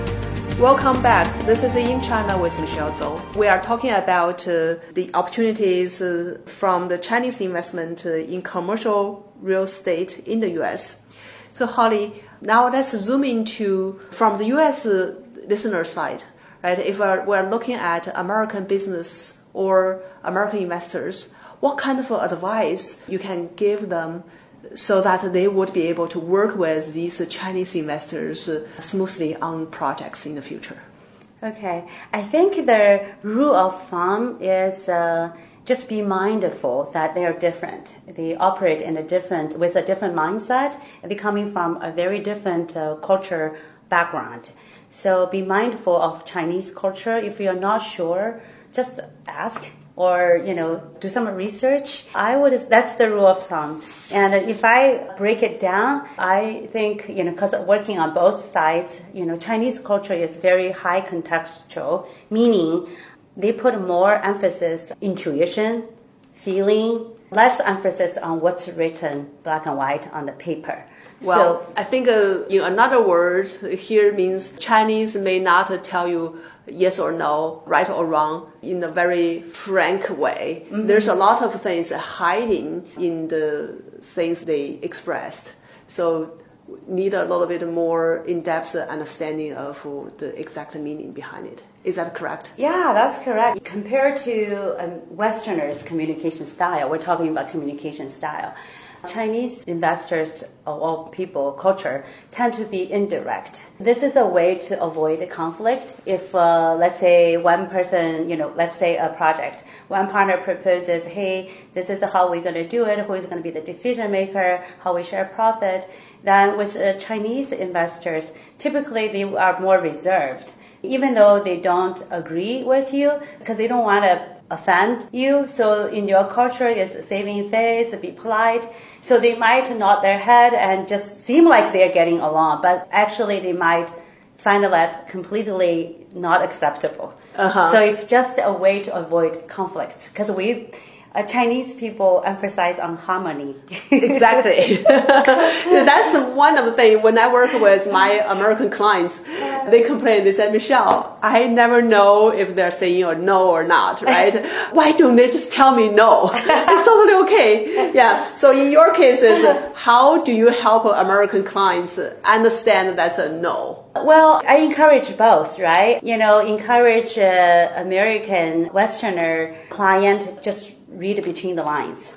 Welcome 0.61 1.01
back. 1.01 1.27
This 1.47 1.63
is 1.63 1.75
In 1.75 2.01
China 2.01 2.37
with 2.37 2.59
Michelle 2.59 2.91
Zhou. 2.91 3.35
We 3.35 3.47
are 3.47 3.59
talking 3.59 3.89
about 3.89 4.47
uh, 4.47 4.75
the 4.93 5.09
opportunities 5.15 5.99
uh, 5.99 6.37
from 6.45 6.87
the 6.87 6.99
Chinese 6.99 7.41
investment 7.41 8.05
uh, 8.05 8.13
in 8.13 8.43
commercial 8.43 9.33
real 9.41 9.63
estate 9.63 10.19
in 10.27 10.39
the 10.39 10.51
US. 10.61 10.97
So, 11.53 11.65
Holly, 11.65 12.23
now 12.41 12.69
let's 12.69 12.95
zoom 12.95 13.23
into 13.23 13.99
from 14.11 14.37
the 14.37 14.45
US 14.55 14.85
uh, 14.85 15.15
listener 15.47 15.83
side, 15.83 16.21
right? 16.63 16.77
If 16.77 16.99
we're, 16.99 17.25
we're 17.25 17.49
looking 17.49 17.73
at 17.77 18.05
American 18.15 18.65
business 18.65 19.33
or 19.53 20.03
American 20.23 20.59
investors, 20.59 21.33
what 21.59 21.79
kind 21.79 21.99
of 21.99 22.11
advice 22.11 23.01
you 23.07 23.17
can 23.17 23.49
give 23.55 23.89
them 23.89 24.23
so 24.75 25.01
that 25.01 25.33
they 25.33 25.47
would 25.47 25.73
be 25.73 25.87
able 25.87 26.07
to 26.07 26.19
work 26.19 26.55
with 26.55 26.93
these 26.93 27.25
Chinese 27.29 27.75
investors 27.75 28.49
smoothly 28.79 29.35
on 29.35 29.67
projects 29.67 30.25
in 30.25 30.35
the 30.35 30.41
future? 30.41 30.81
Okay, 31.43 31.83
I 32.13 32.21
think 32.21 32.67
the 32.67 33.03
rule 33.23 33.55
of 33.55 33.87
thumb 33.89 34.37
is 34.41 34.87
uh, 34.87 35.31
just 35.65 35.87
be 35.89 36.01
mindful 36.01 36.91
that 36.93 37.15
they 37.15 37.25
are 37.25 37.33
different. 37.33 37.95
They 38.07 38.35
operate 38.35 38.81
in 38.81 38.97
a 38.97 39.03
different 39.03 39.57
with 39.57 39.75
a 39.75 39.81
different 39.81 40.15
mindset. 40.15 40.79
They're 41.03 41.17
coming 41.17 41.51
from 41.51 41.81
a 41.81 41.91
very 41.91 42.19
different 42.19 42.77
uh, 42.77 42.95
culture 42.95 43.57
background. 43.89 44.51
So 44.89 45.25
be 45.25 45.41
mindful 45.41 45.95
of 45.95 46.25
Chinese 46.25 46.69
culture. 46.71 47.17
If 47.17 47.39
you're 47.39 47.53
not 47.59 47.79
sure, 47.79 48.41
just 48.71 48.99
ask 49.27 49.65
or 49.95 50.41
you 50.45 50.53
know 50.53 50.81
do 50.99 51.09
some 51.09 51.27
research 51.27 52.05
i 52.15 52.35
would 52.35 52.53
that's 52.69 52.95
the 52.95 53.09
rule 53.09 53.27
of 53.27 53.45
thumb. 53.45 53.81
And 54.11 54.33
if 54.49 54.63
i 54.63 54.97
break 55.17 55.43
it 55.43 55.59
down 55.59 56.07
i 56.17 56.67
think 56.71 57.09
you 57.09 57.23
know 57.23 57.31
because 57.31 57.51
working 57.65 57.99
on 57.99 58.13
both 58.13 58.51
sides 58.51 58.91
you 59.13 59.25
know 59.25 59.37
chinese 59.37 59.79
culture 59.79 60.13
is 60.13 60.35
very 60.37 60.71
high 60.71 61.01
contextual 61.01 62.07
meaning 62.29 62.87
they 63.35 63.51
put 63.51 63.79
more 63.81 64.13
emphasis 64.15 64.91
intuition 65.01 65.87
feeling 66.33 67.05
less 67.31 67.61
emphasis 67.61 68.17
on 68.17 68.41
what's 68.41 68.67
written 68.67 69.29
black 69.43 69.65
and 69.65 69.77
white 69.77 70.11
on 70.13 70.25
the 70.25 70.33
paper. 70.33 70.85
Well, 71.21 71.61
so, 71.61 71.73
I 71.77 71.83
think 71.83 72.07
uh, 72.07 72.45
in 72.47 72.61
another 72.61 73.01
words 73.01 73.61
here 73.61 74.11
means 74.13 74.51
Chinese 74.59 75.15
may 75.15 75.39
not 75.39 75.83
tell 75.83 76.07
you 76.07 76.39
yes 76.71 76.99
or 76.99 77.11
no, 77.11 77.63
right 77.65 77.89
or 77.89 78.05
wrong, 78.05 78.51
in 78.61 78.83
a 78.83 78.91
very 78.91 79.41
frank 79.41 80.09
way. 80.09 80.65
Mm-hmm. 80.65 80.87
There's 80.87 81.07
a 81.07 81.15
lot 81.15 81.41
of 81.41 81.61
things 81.61 81.91
hiding 81.91 82.89
in 82.97 83.27
the 83.27 83.81
things 84.01 84.41
they 84.41 84.79
expressed. 84.81 85.55
So 85.87 86.39
need 86.87 87.13
a 87.13 87.25
little 87.25 87.47
bit 87.47 87.67
more 87.67 88.23
in-depth 88.25 88.75
understanding 88.75 89.53
of 89.53 89.81
the 90.17 90.39
exact 90.39 90.75
meaning 90.75 91.11
behind 91.11 91.47
it. 91.47 91.63
Is 91.83 91.95
that 91.95 92.13
correct? 92.15 92.51
Yeah, 92.57 92.93
that's 92.93 93.23
correct. 93.23 93.65
Compared 93.65 94.17
to 94.23 94.75
um, 94.81 95.01
Westerners' 95.15 95.81
communication 95.83 96.45
style, 96.45 96.89
we're 96.89 96.99
talking 96.99 97.29
about 97.29 97.49
communication 97.49 98.09
style. 98.09 98.53
Chinese 99.07 99.63
investors 99.63 100.43
or 100.65 101.09
people, 101.09 101.53
culture, 101.53 102.05
tend 102.31 102.53
to 102.53 102.65
be 102.65 102.91
indirect. 102.91 103.61
This 103.79 104.03
is 104.03 104.15
a 104.15 104.25
way 104.25 104.55
to 104.67 104.81
avoid 104.81 105.21
a 105.21 105.27
conflict. 105.27 105.87
If, 106.05 106.33
uh, 106.35 106.75
let's 106.75 106.99
say, 106.99 107.37
one 107.37 107.67
person, 107.67 108.29
you 108.29 108.37
know, 108.37 108.53
let's 108.55 108.75
say 108.75 108.97
a 108.97 109.09
project, 109.09 109.63
one 109.87 110.09
partner 110.09 110.37
proposes, 110.37 111.05
hey, 111.05 111.51
this 111.73 111.89
is 111.89 112.03
how 112.03 112.29
we're 112.29 112.41
going 112.41 112.55
to 112.55 112.67
do 112.67 112.85
it, 112.85 112.99
who 112.99 113.13
is 113.13 113.25
going 113.25 113.37
to 113.37 113.43
be 113.43 113.51
the 113.51 113.61
decision 113.61 114.11
maker, 114.11 114.63
how 114.79 114.95
we 114.95 115.03
share 115.03 115.25
profit, 115.25 115.89
then 116.23 116.57
with 116.57 116.75
uh, 116.75 116.93
Chinese 116.99 117.51
investors, 117.51 118.31
typically 118.59 119.07
they 119.07 119.23
are 119.23 119.59
more 119.59 119.79
reserved. 119.79 120.53
Even 120.83 121.13
though 121.13 121.41
they 121.43 121.57
don't 121.57 122.03
agree 122.09 122.63
with 122.63 122.93
you, 122.93 123.13
because 123.39 123.57
they 123.57 123.67
don't 123.67 123.83
want 123.83 124.03
to 124.03 124.40
offend 124.51 125.07
you. 125.11 125.47
So 125.47 125.87
in 125.87 126.07
your 126.07 126.25
culture, 126.27 126.67
it's 126.67 127.07
saving 127.07 127.49
face, 127.49 127.95
be 127.95 128.11
polite. 128.11 128.67
So 129.01 129.19
they 129.19 129.35
might 129.35 129.75
nod 129.77 130.01
their 130.01 130.19
head 130.19 130.53
and 130.53 130.87
just 130.87 131.25
seem 131.25 131.47
like 131.47 131.73
they're 131.73 131.91
getting 131.91 132.19
along, 132.19 132.61
but 132.61 132.87
actually 132.91 133.39
they 133.39 133.53
might 133.53 133.89
find 134.37 134.63
that 134.63 135.07
completely 135.07 135.95
not 136.13 136.41
acceptable. 136.41 137.13
Uh-huh. 137.35 137.71
So 137.71 137.81
it's 137.83 138.05
just 138.05 138.39
a 138.41 138.51
way 138.51 138.83
to 138.83 138.93
avoid 138.95 139.47
conflicts 139.47 140.09
because 140.09 140.29
we 140.31 140.71
uh, 141.13 141.23
Chinese 141.23 141.73
people 141.75 142.23
emphasize 142.25 142.79
on 142.79 142.95
harmony. 142.95 143.55
exactly. 143.91 144.77
That's 144.83 146.35
one 146.35 146.57
of 146.57 146.65
the 146.65 146.71
things 146.71 147.03
when 147.03 147.17
I 147.17 147.31
work 147.31 147.51
with 147.53 147.91
my 147.91 148.23
American 148.25 148.69
clients, 148.69 149.19
they 149.69 149.83
complain, 149.83 150.23
they 150.23 150.31
said, 150.31 150.53
Michelle, 150.53 151.17
I 151.21 151.47
never 151.47 151.81
know 151.81 152.29
if 152.29 152.55
they're 152.55 152.71
saying 152.71 153.03
or 153.03 153.15
no 153.15 153.51
or 153.51 153.63
not, 153.65 154.01
right? 154.01 154.45
Why 154.73 154.93
don't 154.93 155.17
they 155.17 155.29
just 155.29 155.51
tell 155.51 155.75
me 155.75 155.89
no? 155.89 156.29
it's 156.33 156.83
totally 156.87 157.13
okay. 157.23 157.93
Yeah. 157.93 158.33
So 158.35 158.51
in 158.51 158.71
your 158.71 158.93
cases, 158.93 159.45
how 159.75 160.23
do 160.23 160.31
you 160.31 160.49
help 160.49 160.85
American 160.85 161.43
clients 161.43 161.99
understand 162.23 162.97
that's 162.97 163.17
a 163.17 163.29
no? 163.29 163.85
Well, 163.95 164.41
I 164.47 164.57
encourage 164.57 165.17
both, 165.17 165.59
right? 165.59 166.01
You 166.01 166.17
know, 166.17 166.39
encourage 166.39 167.17
uh, 167.17 167.73
American 167.75 168.71
Westerner 168.71 169.57
client 169.69 170.41
just 170.41 170.71
read 170.91 171.23
between 171.23 171.55
the 171.55 171.63
lines. 171.63 172.13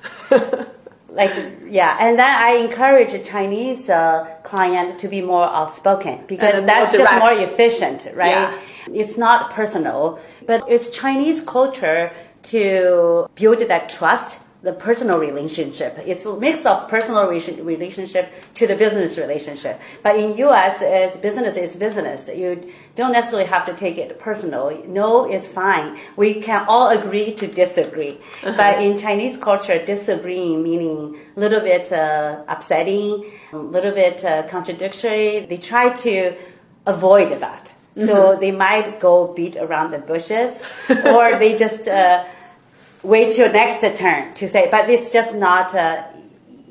like 1.11 1.33
yeah, 1.69 1.97
and 2.01 2.19
then 2.19 2.29
I 2.29 2.51
encourage 2.57 3.13
a 3.15 3.23
Chinese 3.23 3.89
uh, 3.89 4.37
client 4.43 4.99
to 5.01 5.09
be 5.09 5.23
more 5.23 5.47
outspoken 5.47 6.25
because 6.27 6.65
that's 6.65 6.93
just 6.93 7.19
more 7.19 7.33
efficient, 7.33 8.07
right? 8.15 8.31
Yeah. 8.31 8.61
It's 8.93 9.17
not 9.17 9.51
personal, 9.51 10.19
but 10.47 10.65
it's 10.69 10.91
Chinese 10.91 11.43
culture 11.43 12.13
to 12.45 13.29
build 13.35 13.61
that 13.61 13.89
trust 13.89 14.41
the 14.65 14.73
personal 14.73 15.19
relationship. 15.19 15.99
It's 16.07 16.25
a 16.25 16.35
mix 16.35 16.65
of 16.65 16.89
personal 16.89 17.29
relationship 17.29 18.33
to 18.55 18.67
the 18.67 18.75
business 18.75 19.19
relationship. 19.19 19.79
But 20.03 20.19
in 20.19 20.37
U.S., 20.39 20.81
as 20.83 21.17
business 21.19 21.57
is 21.59 21.77
business. 21.77 22.29
You 22.29 22.73
don't 22.97 23.13
necessarily 23.13 23.47
have 23.47 23.67
to 23.67 23.75
take 23.75 23.99
it 23.99 24.19
personal. 24.19 24.83
No 24.87 25.31
is 25.31 25.45
fine. 25.45 25.99
We 26.17 26.41
can 26.41 26.65
all 26.67 26.89
agree 26.89 27.35
to 27.35 27.47
disagree. 27.47 28.19
Uh-huh. 28.43 28.55
But 28.57 28.83
in 28.83 28.97
Chinese 28.97 29.37
culture, 29.37 29.85
disagreeing 29.85 30.63
meaning 30.63 31.19
a 31.37 31.41
little 31.41 31.61
bit 31.61 31.93
uh, 31.93 32.43
upsetting, 32.49 33.31
a 33.53 33.59
little 33.59 33.93
bit 33.93 34.25
uh, 34.25 34.45
contradictory. 34.49 35.41
They 35.41 35.59
try 35.59 35.91
to 35.91 36.35
avoid 36.87 37.39
that. 37.41 37.71
Mm-hmm. 37.97 38.09
So 38.09 38.37
they 38.41 38.51
might 38.51 38.99
go 38.99 39.33
beat 39.35 39.57
around 39.57 39.93
the 39.93 39.99
bushes, 39.99 40.61
or 40.89 41.39
they 41.39 41.57
just 41.57 41.87
uh, 41.87 42.25
wait 43.05 43.35
till 43.35 43.53
next 43.53 43.81
turn 43.99 44.35
to 44.35 44.49
say, 44.49 44.69
but 44.71 44.89
it's 44.89 45.13
just 45.13 45.35
not 45.35 45.75
uh, 45.75 46.03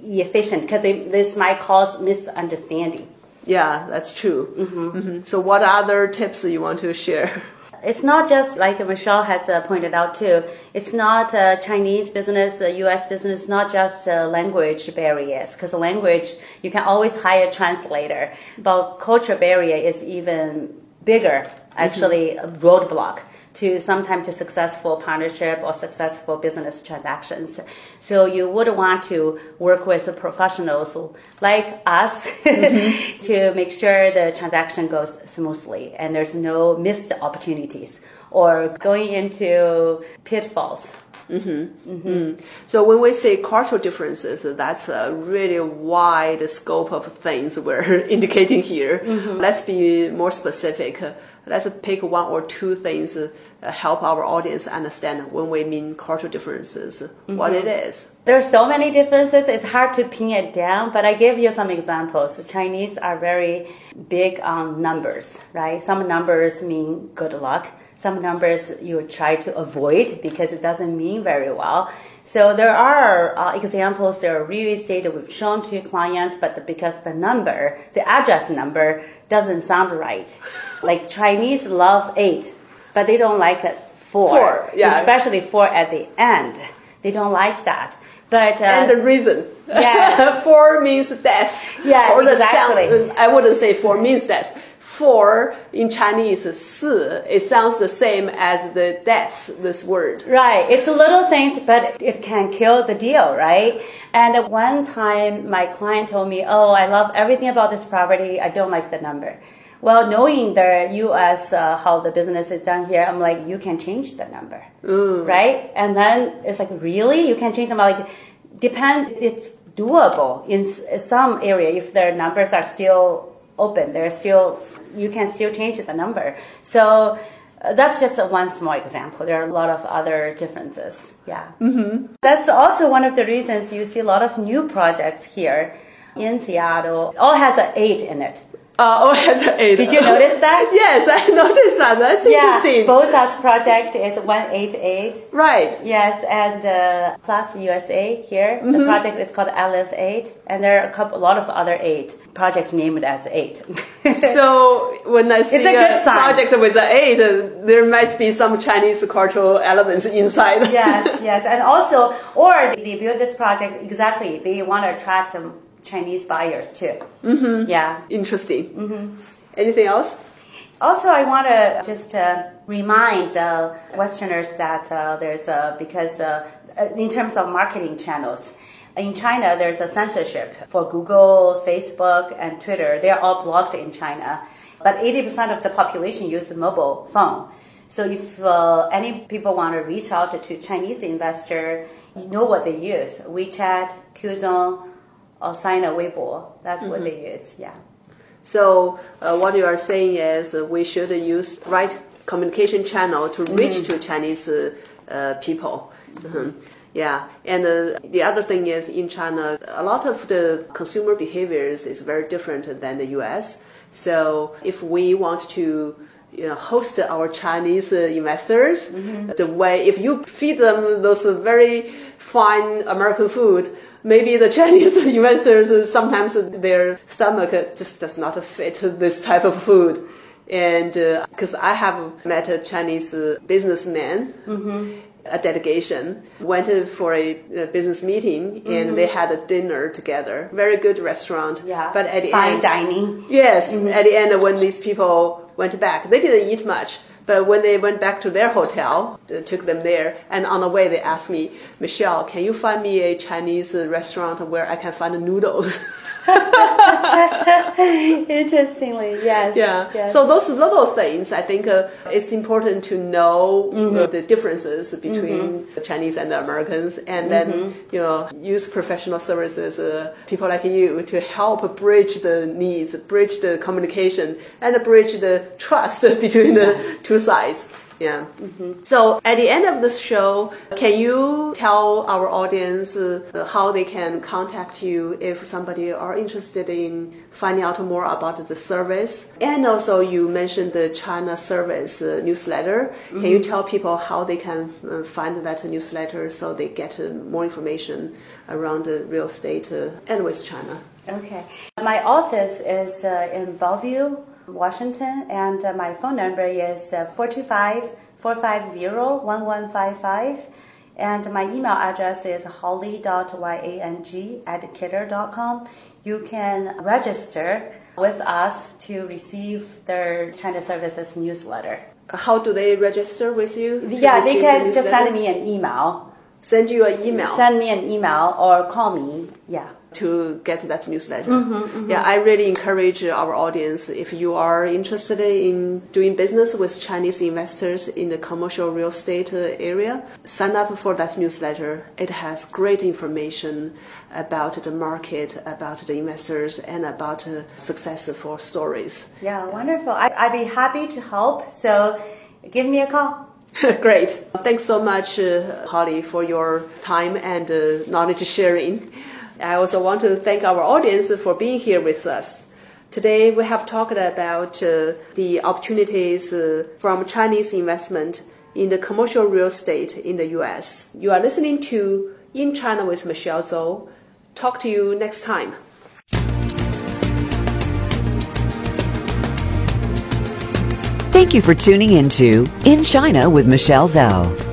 efficient 0.04 0.64
because 0.64 0.82
this 0.82 1.36
might 1.36 1.60
cause 1.60 2.00
misunderstanding. 2.02 3.08
Yeah, 3.46 3.88
that's 3.90 4.14
true. 4.14 4.54
Mm-hmm. 4.58 4.90
Mm-hmm. 4.90 5.24
So, 5.26 5.40
what 5.40 5.62
other 5.62 6.08
tips 6.08 6.42
do 6.42 6.50
you 6.50 6.62
want 6.62 6.80
to 6.80 6.94
share? 6.94 7.42
It's 7.84 8.02
not 8.02 8.30
just 8.30 8.58
like 8.58 8.80
Michelle 8.88 9.24
has 9.24 9.50
uh, 9.50 9.60
pointed 9.60 9.94
out 9.94 10.16
too. 10.16 10.42
It's 10.74 10.94
not 10.94 11.34
uh, 11.34 11.58
Chinese 11.58 12.10
business, 12.10 12.62
U.S. 12.62 13.06
Uh, 13.06 13.10
business, 13.10 13.50
not 13.50 13.74
just 13.74 14.08
uh, 14.08 14.30
language 14.30 14.96
barriers. 14.96 15.52
Because 15.52 15.74
language, 15.74 16.30
you 16.62 16.72
can 16.72 16.84
always 16.84 17.12
hire 17.12 17.50
a 17.50 17.52
translator, 17.52 18.32
but 18.58 19.00
culture 19.00 19.36
barrier 19.36 19.76
is 19.76 20.02
even 20.02 20.74
bigger. 21.04 21.46
Actually, 21.76 22.38
mm-hmm. 22.38 22.56
a 22.56 22.58
roadblock 22.60 23.20
to 23.56 23.80
sometimes 23.80 24.26
to 24.26 24.34
successful 24.34 24.98
partnership 24.98 25.62
or 25.64 25.74
successful 25.74 26.38
business 26.38 26.82
transactions. 26.82 27.60
So 28.00 28.26
you 28.26 28.50
would 28.50 28.76
want 28.76 29.04
to 29.04 29.40
work 29.60 29.86
with 29.86 30.16
professionals 30.18 30.96
like 31.42 31.82
us 31.86 32.26
mm-hmm. 32.44 33.20
to 33.22 33.54
make 33.54 33.72
sure 33.72 34.12
the 34.12 34.34
transaction 34.36 34.88
goes 34.88 35.18
smoothly 35.26 35.94
and 35.96 36.16
there's 36.16 36.34
no 36.34 36.78
missed 36.78 37.12
opportunities 37.22 38.00
or 38.32 38.76
going 38.80 39.14
into 39.14 40.04
pitfalls. 40.24 40.88
Mm-hmm. 41.30 41.90
Mm-hmm. 41.90 42.42
So 42.68 42.84
when 42.84 43.00
we 43.00 43.14
say 43.14 43.38
cultural 43.38 43.80
differences, 43.82 44.46
that's 44.58 44.90
a 44.90 45.14
really 45.14 45.60
wide 45.60 46.50
scope 46.50 46.92
of 46.92 47.06
things 47.14 47.58
we're 47.58 48.02
indicating 48.10 48.62
here. 48.62 49.00
Mm-hmm. 49.00 49.40
Let's 49.40 49.62
be 49.62 50.10
more 50.10 50.32
specific 50.32 51.02
let's 51.46 51.68
pick 51.82 52.04
one 52.04 52.26
or 52.32 52.42
two 52.42 52.76
things 52.76 53.16
uh, 53.18 53.30
help 53.72 54.04
our 54.04 54.24
audience 54.24 54.68
understand 54.68 55.32
when 55.32 55.50
we 55.50 55.64
mean 55.64 55.96
cultural 55.96 56.32
differences, 56.32 57.00
mm-hmm. 57.02 57.38
what 57.38 57.54
it 57.54 57.68
is. 57.68 58.08
There 58.26 58.38
are 58.38 58.50
so 58.50 58.66
many 58.66 58.92
differences, 58.92 59.48
it's 59.48 59.66
hard 59.66 59.94
to 59.96 60.06
pin 60.06 60.32
it 60.32 60.54
down, 60.54 60.94
but 60.94 61.06
I 61.06 61.14
give 61.14 61.38
you 61.38 61.52
some 61.54 61.70
examples. 61.70 62.38
The 62.38 62.44
Chinese 62.44 62.98
are 62.98 63.18
very 63.20 63.68
big 64.08 64.40
on 64.40 64.82
numbers, 64.82 65.38
right? 65.52 65.82
Some 65.82 66.08
numbers 66.08 66.62
mean 66.62 67.08
good 67.16 67.34
luck. 67.34 67.68
Some 67.98 68.22
numbers 68.22 68.72
you 68.82 69.02
try 69.04 69.36
to 69.38 69.56
avoid 69.56 70.22
because 70.22 70.52
it 70.52 70.62
doesn't 70.62 70.98
mean 70.98 71.24
very 71.24 71.54
well. 71.54 71.92
So 72.34 72.56
there 72.56 72.76
are 72.76 73.38
uh, 73.38 73.56
examples, 73.56 74.20
there 74.20 74.42
are 74.42 74.44
real 74.44 74.76
estate 74.76 75.04
that 75.04 75.14
we've 75.16 75.32
shown 75.32 75.62
to 75.70 75.80
clients, 75.82 76.36
but 76.36 76.66
because 76.66 77.00
the 77.04 77.14
number, 77.14 77.80
the 77.94 78.02
address 78.10 78.50
number 78.50 79.06
doesn't 79.30 79.66
sound 79.66 79.92
right. 80.00 80.28
like 80.84 81.12
Chinese 81.12 81.68
love 81.68 82.18
eight, 82.18 82.52
but 82.96 83.06
they 83.06 83.18
don't 83.18 83.38
like 83.38 83.64
it 83.64 83.78
four. 84.10 84.30
Four, 84.30 84.72
yeah. 84.76 85.00
Especially 85.00 85.42
four 85.42 85.68
at 85.68 85.92
the 85.92 86.08
end. 86.20 86.60
They 87.04 87.12
don't 87.12 87.34
like 87.34 87.66
that. 87.66 87.96
But, 88.32 88.60
uh, 88.60 88.64
and 88.64 88.90
the 88.90 88.98
reason. 88.98 89.46
Yes. 89.68 90.44
four 90.44 90.82
means 90.82 91.12
death. 91.12 91.80
Yeah, 91.86 92.14
or 92.14 92.24
the 92.24 92.32
exactly. 92.32 92.88
sound, 92.90 93.12
I 93.12 93.28
wouldn't 93.28 93.58
say 93.58 93.76
four 93.76 94.02
means 94.02 94.26
death. 94.26 94.60
Four 94.98 95.56
in 95.72 95.90
Chinese, 95.90 96.44
四, 96.44 97.24
it 97.28 97.42
sounds 97.42 97.80
the 97.80 97.90
same 97.90 98.30
as 98.30 98.74
the 98.74 99.02
death, 99.04 99.50
this 99.60 99.84
word. 99.84 100.24
Right. 100.28 100.70
It's 100.70 100.88
a 100.88 100.92
little 100.92 101.28
things, 101.30 101.60
but 101.66 102.00
it 102.00 102.22
can 102.22 102.52
kill 102.52 102.86
the 102.86 102.94
deal, 102.94 103.36
right? 103.36 103.82
And 104.14 104.36
at 104.36 104.52
one 104.52 104.86
time, 104.86 105.50
my 105.50 105.66
client 105.66 106.10
told 106.10 106.30
me, 106.30 106.46
Oh, 106.46 106.70
I 106.70 106.86
love 106.86 107.10
everything 107.16 107.50
about 107.50 107.72
this 107.72 107.84
property. 107.86 108.40
I 108.40 108.50
don't 108.50 108.70
like 108.70 108.92
the 108.92 109.02
number. 109.02 109.40
Well, 109.82 110.10
knowing 110.10 110.54
the 110.54 110.92
U.S. 111.08 111.52
Uh, 111.52 111.76
how 111.76 112.00
the 112.00 112.12
business 112.12 112.52
is 112.52 112.62
done 112.62 112.86
here, 112.86 113.04
I'm 113.04 113.20
like, 113.20 113.48
you 113.48 113.58
can 113.58 113.80
change 113.80 114.16
the 114.16 114.26
number, 114.30 114.64
right? 115.26 115.72
And 115.76 115.98
then 115.98 116.36
it's 116.46 116.60
like, 116.60 116.70
really, 116.72 117.28
you 117.28 117.36
can 117.36 117.52
change 117.52 117.70
them? 117.70 117.82
I'm 117.82 117.92
like, 117.92 118.10
depend. 118.60 119.16
It's 119.20 119.50
doable 119.76 120.48
in 120.48 120.64
some 121.00 121.42
area 121.42 121.72
if 121.72 121.92
their 121.94 122.16
numbers 122.16 122.54
are 122.54 122.64
still 122.64 123.36
open. 123.58 123.92
They're 123.92 124.10
still 124.10 124.62
you 124.96 125.10
can 125.10 125.34
still 125.34 125.54
change 125.54 125.78
the 125.86 125.94
number. 125.94 126.38
So. 126.62 127.20
Uh, 127.64 127.72
that's 127.74 127.98
just 128.02 128.20
a 128.20 128.26
one 128.26 128.54
small 128.58 128.74
example. 128.74 129.26
There 129.26 129.42
are 129.42 129.48
a 129.48 129.54
lot 129.54 129.70
of 129.70 129.86
other 129.86 130.36
differences. 130.38 131.14
Yeah. 131.26 131.50
Mm-hmm. 131.62 132.16
That's 132.22 132.50
also 132.50 132.90
one 132.90 133.06
of 133.06 133.16
the 133.16 133.26
reasons 133.26 133.72
you 133.72 133.86
see 133.86 134.02
a 134.02 134.04
lot 134.04 134.22
of 134.22 134.38
new 134.38 134.68
projects 134.68 135.28
here 135.28 135.80
in 136.18 136.42
Seattle. 136.42 137.16
All 137.18 137.38
has 137.38 137.58
an 137.58 137.72
eight 137.78 138.02
in 138.02 138.22
it. 138.22 138.44
Uh, 138.80 139.00
oh, 139.04 139.14
has 139.28 139.42
an 139.44 139.60
eight. 139.60 139.76
Did 139.76 139.92
you 139.92 140.02
notice 140.02 140.40
that? 140.40 140.70
yes, 140.74 141.08
I 141.08 141.28
noticed 141.44 141.78
that. 141.78 142.00
That's 142.00 142.26
interesting. 142.26 142.88
Both 142.88 143.14
Bosas 143.14 143.40
project 143.40 143.96
is 143.96 144.18
188. 144.26 145.26
Right. 145.32 145.78
Yes, 145.86 146.24
and 146.28 146.66
uh, 146.66 147.18
Plus 147.24 147.56
USA 147.56 148.22
here, 148.28 148.60
Mm-hmm. 148.64 148.72
the 148.72 148.84
project 148.86 149.18
is 149.20 149.30
called 149.32 149.50
Aleph 149.50 149.94
8, 149.94 150.34
and 150.48 150.64
there 150.64 150.82
are 150.84 150.90
a 150.90 150.92
couple, 150.92 151.18
a 151.18 151.22
lot 151.22 151.38
of 151.38 151.48
other 151.50 151.78
8 151.80 152.18
projects 152.34 152.74
named 152.74 153.04
as 153.04 153.22
8. 153.28 153.62
So 154.34 154.98
when 155.06 155.32
I 155.32 155.44
see 155.44 155.58
It's 155.58 155.66
a 155.68 156.04
sign. 156.04 156.18
project 156.18 156.52
with 156.60 156.76
an 156.76 156.90
eight, 156.92 157.20
uh, 157.20 157.50
there 157.66 157.86
might 157.86 158.18
be 158.18 158.32
some 158.32 158.60
Chinese 158.60 159.04
cultural 159.10 159.60
elements 159.60 160.06
inside. 160.06 160.72
yes, 160.72 161.20
yes, 161.22 161.46
and 161.46 161.62
also, 161.62 162.14
or 162.36 162.76
they 162.76 162.98
build 163.00 163.20
this 163.20 163.36
project 163.36 163.82
exactly, 163.84 164.40
they 164.40 164.62
want 164.64 164.84
to 164.86 164.96
attract 164.96 165.36
um, 165.36 165.54
Chinese 165.84 166.26
buyers 166.26 166.66
too. 166.78 167.00
Mm-hmm. 167.24 167.70
Yeah. 167.70 168.02
Interesting. 168.10 168.70
Mm-hmm. 168.70 169.22
Anything 169.58 169.88
else? 169.88 170.16
Also, 170.82 171.08
I 171.08 171.24
want 171.24 171.48
to 171.48 171.82
just 171.86 172.14
uh, 172.14 172.50
remind 172.68 173.38
uh, 173.38 173.74
Westerners 173.96 174.48
that 174.58 174.92
uh, 174.92 175.16
there's 175.18 175.48
a, 175.48 175.76
because 175.80 176.20
uh, 176.20 176.50
in 176.98 177.10
terms 177.10 177.36
of 177.36 177.48
marketing 177.50 177.98
channels, 177.98 178.54
in 178.98 179.16
China, 179.16 179.56
there's 179.58 179.80
a 179.80 179.88
censorship 179.88 180.70
for 180.70 180.90
Google, 180.90 181.64
Facebook, 181.66 182.36
and 182.38 182.62
Twitter. 182.62 183.00
They're 183.02 183.20
all 183.20 183.44
blocked 183.44 183.74
in 183.74 183.92
China. 183.92 184.42
But 184.84 184.98
80% 184.98 185.56
of 185.56 185.64
the 185.64 185.70
population 185.70 186.30
use 186.30 186.52
a 186.52 186.56
mobile 186.56 187.10
phone. 187.12 187.50
So 187.90 188.06
if 188.06 188.40
uh, 188.42 188.90
any 188.92 189.22
people 189.22 189.56
want 189.56 189.74
to 189.76 189.80
reach 189.80 190.12
out 190.12 190.44
to 190.44 190.58
Chinese 190.62 191.02
investor, 191.02 191.88
you 192.16 192.26
know 192.26 192.44
what 192.44 192.66
they 192.66 192.78
use. 192.78 193.12
WeChat, 193.20 193.94
Qzone, 194.16 194.90
or 195.44 195.54
Sina 195.54 195.90
Weibo. 195.92 196.46
That's 196.64 196.84
what 196.86 197.04
they 197.04 197.34
use, 197.34 197.56
yeah. 197.60 197.74
So 198.44 199.00
uh, 199.22 199.38
what 199.38 199.56
you 199.56 199.66
are 199.66 199.78
saying 199.78 200.16
is 200.16 200.54
uh, 200.54 200.66
we 200.66 200.84
should 200.84 201.12
use 201.12 201.60
right 201.66 201.98
communication 202.26 202.84
channel 202.86 203.30
to 203.30 203.44
reach 203.46 203.88
to 203.88 204.00
Chinese 204.00 204.48
uh, 204.48 204.72
uh, 205.10 205.34
people. 205.36 205.92
Mhm. 206.22 206.54
Yeah, 206.94 207.28
and 207.46 207.66
uh, 207.66 208.00
the 208.12 208.22
other 208.22 208.44
thing 208.44 208.68
is 208.68 208.88
in 208.88 209.08
China, 209.10 209.58
a 209.68 209.82
lot 209.84 210.06
of 210.06 210.28
the 210.28 210.64
consumer 210.74 211.16
behaviors 211.16 211.86
is 211.88 212.02
very 212.02 212.28
different 212.28 212.80
than 212.82 212.98
the 213.00 213.06
U.S. 213.18 213.58
So 213.92 214.56
if 214.64 214.84
we 214.84 215.16
want 215.16 215.42
to 215.52 215.96
you 216.32 216.48
know, 216.48 216.56
host 216.56 217.00
our 217.00 217.28
Chinese 217.30 217.92
uh, 217.92 217.98
investors, 218.20 218.90
the 219.38 219.48
way 219.48 219.88
if 219.88 219.98
you 220.00 220.24
feed 220.24 220.58
them 220.60 221.02
those 221.02 221.26
very 221.26 221.94
fine 222.20 222.84
American 222.88 223.28
food, 223.28 223.70
maybe 224.04 224.38
the 224.38 224.50
Chinese 224.50 224.98
investors 225.06 225.72
uh, 225.72 225.86
sometimes 225.86 226.34
their 226.34 227.00
stomach 227.08 227.54
uh, 227.54 227.64
just 227.76 228.00
does 228.00 228.18
not 228.18 228.44
fit 228.44 228.80
this 229.00 229.22
type 229.22 229.44
of 229.44 229.62
food. 229.62 230.08
And 230.50 230.94
because 231.30 231.56
I 231.56 231.74
have 231.74 232.26
met 232.26 232.50
a 232.50 232.58
Chinese 232.58 233.14
uh, 233.14 233.38
businessman, 233.48 234.34
a 235.26 235.40
delegation 235.40 236.24
went 236.40 236.68
uh, 236.68 236.86
for 236.86 237.14
a, 237.14 237.40
uh 237.56 237.66
business 237.68 238.04
meeting 238.04 238.62
and 238.68 238.98
they 238.98 239.08
had 239.08 239.32
a 239.32 239.46
dinner 239.48 239.90
together. 239.90 240.50
Very 240.54 240.78
good 240.78 241.00
restaurant. 241.00 241.64
Yeah. 241.66 241.92
But 241.94 242.08
at 242.08 242.24
the 242.24 242.32
Fine 242.32 242.54
end, 242.54 242.62
dining. 242.62 243.26
Yes, 243.30 243.74
at 243.74 244.04
the 244.04 244.16
end, 244.16 244.42
when 244.42 244.60
these 244.60 244.80
people 244.80 245.50
went 245.56 245.80
back, 245.80 246.10
they 246.10 246.20
didn't 246.20 246.50
eat 246.50 246.66
much. 246.66 247.00
But 247.26 247.48
when 247.48 247.62
they 247.62 247.78
went 247.78 248.02
back 248.02 248.22
to 248.22 248.30
their 248.30 248.52
hotel, 248.52 249.20
uh, 249.30 249.42
took 249.42 249.66
them 249.66 249.84
there, 249.84 250.18
and 250.30 250.46
on 250.46 250.62
the 250.62 250.68
way 250.68 250.88
they 250.88 251.00
asked 251.00 251.30
me, 251.30 251.52
Michelle, 251.80 252.26
can 252.26 252.44
you 252.44 252.54
find 252.54 252.84
me 252.84 253.00
a 253.02 253.18
Chinese 253.18 253.74
restaurant 253.74 254.42
where 254.50 254.70
I 254.70 254.76
can 254.76 254.92
find 254.92 255.20
noodles? 255.24 255.78
Interestingly, 257.78 259.12
yes. 259.24 259.56
yeah. 259.58 259.90
yes. 259.94 260.14
So 260.14 260.26
those 260.26 260.48
little 260.48 260.88
things, 260.94 261.32
I 261.32 261.42
think 261.42 261.68
uh, 261.68 261.90
it's 262.06 262.32
important 262.32 262.84
to 262.86 262.98
know 262.98 263.72
uh, 263.74 264.08
the 264.08 264.22
differences 264.22 264.92
between 264.96 265.68
the 265.76 265.82
Chinese 265.82 266.16
and 266.16 266.32
the 266.32 266.40
Americans, 266.40 266.98
and 267.00 267.30
then 267.30 267.76
you 267.92 268.00
know 268.00 268.30
use 268.32 268.68
professional 268.68 269.20
services, 269.20 269.80
uh, 269.80 270.14
people 270.28 270.48
like 270.48 270.64
you, 270.64 271.02
to 271.04 271.20
help 271.20 271.76
bridge 271.78 272.22
the 272.22 272.46
needs, 272.46 272.96
bridge 272.96 273.42
the 273.42 273.58
communication, 273.62 274.38
and 274.62 274.82
bridge 274.84 275.20
the 275.20 275.46
trust 275.58 276.02
between 276.22 276.54
the 276.54 276.98
two 277.04 277.20
sides. 277.20 277.64
Yeah. 278.00 278.26
So 278.84 279.22
at 279.24 279.38
the 279.38 279.50
end 279.50 279.66
of 279.66 279.82
this 279.82 280.00
show, 280.00 280.54
can 280.76 281.00
you 281.00 281.54
tell 281.56 282.06
our 282.08 282.28
audience 282.30 282.96
uh, 282.96 283.48
how 283.52 283.72
they 283.72 283.84
can 283.84 284.22
contact 284.22 284.82
you 284.82 285.18
if 285.22 285.46
somebody 285.46 285.92
are 285.92 286.18
interested 286.18 286.70
in 286.70 287.24
finding 287.32 287.64
out 287.64 287.80
more 287.84 288.06
about 288.06 288.46
the 288.48 288.56
service? 288.56 289.28
And 289.42 289.66
also, 289.66 290.00
you 290.00 290.28
mentioned 290.28 290.74
the 290.74 290.90
China 290.90 291.38
Service 291.38 292.02
uh, 292.02 292.22
newsletter. 292.24 292.96
Can 293.10 293.26
you 293.26 293.40
tell 293.40 293.64
people 293.64 293.98
how 293.98 294.24
they 294.24 294.38
can 294.38 294.74
uh, 294.90 295.04
find 295.04 295.46
that 295.46 295.64
newsletter 295.64 296.30
so 296.30 296.54
they 296.54 296.70
get 296.70 297.00
uh, 297.00 297.10
more 297.10 297.44
information 297.44 298.16
around 298.50 298.86
the 298.86 299.06
real 299.06 299.28
estate 299.28 299.72
uh, 299.72 299.92
and 300.08 300.24
with 300.24 300.44
China? 300.44 300.82
Okay. 301.08 301.44
My 301.82 302.02
office 302.04 302.62
is 302.62 303.04
uh, 303.04 303.30
in 303.34 303.58
Bellevue, 303.58 304.18
Washington, 304.48 305.28
and 305.30 305.64
uh, 305.64 305.74
my 305.74 305.94
phone 305.94 306.18
number 306.18 306.46
is 306.46 306.94
uh, 306.94 307.06
425 307.06 307.96
450 308.18 308.88
1155. 308.88 310.48
And 310.96 311.34
my 311.34 311.44
email 311.44 311.74
address 311.74 312.26
is 312.26 312.44
holly.yang 312.46 313.04
at 314.46 314.74
kidder.com. 314.74 315.68
You 316.04 316.26
can 316.30 316.84
register 316.84 317.74
with 317.98 318.22
us 318.22 318.74
to 318.86 319.08
receive 319.08 319.86
their 319.86 320.32
China 320.34 320.64
Services 320.64 321.16
newsletter. 321.16 321.80
How 322.10 322.40
do 322.40 322.54
they 322.54 322.76
register 322.76 323.34
with 323.34 323.58
you? 323.58 323.88
Yeah, 323.90 324.22
they 324.22 324.40
can 324.40 324.68
the 324.68 324.74
just 324.74 324.90
send 324.90 325.14
me 325.14 325.28
an 325.28 325.48
email. 325.48 326.14
Send 326.42 326.70
you 326.70 326.86
an 326.86 327.02
email. 327.04 327.36
Send 327.38 327.58
me 327.58 327.70
an 327.70 327.90
email 327.90 328.36
or 328.38 328.70
call 328.70 328.96
me. 328.96 329.30
Yeah. 329.48 329.70
To 329.96 330.42
get 330.44 330.68
that 330.68 330.88
newsletter. 330.88 331.32
Mm-hmm, 331.32 331.90
Yeah, 331.90 332.02
I 332.04 332.16
really 332.16 332.48
encourage 332.48 333.04
our 333.04 333.34
audience 333.34 333.90
if 333.90 334.14
you 334.14 334.34
are 334.36 334.66
interested 334.66 335.20
in 335.20 335.80
doing 335.92 336.16
business 336.16 336.54
with 336.54 336.80
Chinese 336.80 337.22
investors 337.22 337.88
in 337.88 338.10
the 338.10 338.18
commercial 338.18 338.70
real 338.72 338.90
estate 338.90 339.34
uh, 339.34 339.38
area, 339.60 340.04
sign 340.26 340.56
up 340.56 340.78
for 340.78 340.94
that 340.96 341.18
newsletter. 341.18 341.86
It 341.98 342.10
has 342.10 342.46
great 342.46 342.82
information 342.82 343.74
about 344.14 344.62
the 344.64 344.72
market, 344.72 345.42
about 345.46 345.80
the 345.80 345.94
investors, 345.98 346.60
and 346.60 346.86
about 346.86 347.28
uh, 347.28 347.44
successful 347.58 348.38
stories. 348.38 349.10
Yeah, 349.22 349.46
wonderful. 349.48 349.92
I, 349.92 350.12
I'd 350.16 350.32
be 350.32 350.44
happy 350.44 350.88
to 350.88 351.02
help. 351.02 351.52
So 351.52 352.02
give 352.52 352.66
me 352.66 352.82
a 352.82 352.88
call. 352.88 353.28
Great. 353.82 354.10
Thanks 354.44 354.66
so 354.66 354.82
much, 354.82 355.20
uh, 355.20 355.68
Holly, 355.68 356.02
for 356.02 356.24
your 356.24 356.64
time 356.82 357.16
and 357.18 357.50
uh, 357.52 357.86
knowledge 357.88 358.26
sharing. 358.26 358.92
I 359.44 359.56
also 359.56 359.84
want 359.84 360.00
to 360.02 360.16
thank 360.16 360.46
our 360.46 360.62
audience 360.62 361.12
for 361.22 361.34
being 361.34 361.60
here 361.60 361.82
with 361.82 362.06
us. 362.06 362.44
Today 362.92 363.30
we 363.30 363.44
have 363.44 363.66
talked 363.66 363.92
about 363.92 364.64
uh, 364.64 364.94
the 365.16 365.42
opportunities 365.44 366.32
uh, 366.32 366.64
from 366.80 367.06
Chinese 367.06 367.52
investment 367.52 368.22
in 368.56 368.70
the 368.70 368.78
commercial 368.78 369.26
real 369.26 369.48
estate 369.48 369.98
in 369.98 370.16
the 370.16 370.28
US. 370.40 370.88
You 370.98 371.12
are 371.12 371.20
listening 371.20 371.60
to 371.64 372.16
In 372.34 372.56
China 372.56 372.86
with 372.86 373.06
Michelle 373.06 373.44
Zhou. 373.44 373.90
Talk 374.34 374.62
to 374.62 374.70
you 374.70 374.96
next 374.96 375.24
time. 375.24 375.56
Thank 381.12 381.34
you 381.34 381.42
for 381.42 381.54
tuning 381.54 381.92
into 381.92 382.48
In 382.64 382.86
China 382.86 383.30
with 383.30 383.46
Michelle 383.46 383.90
Zhou. 383.90 384.53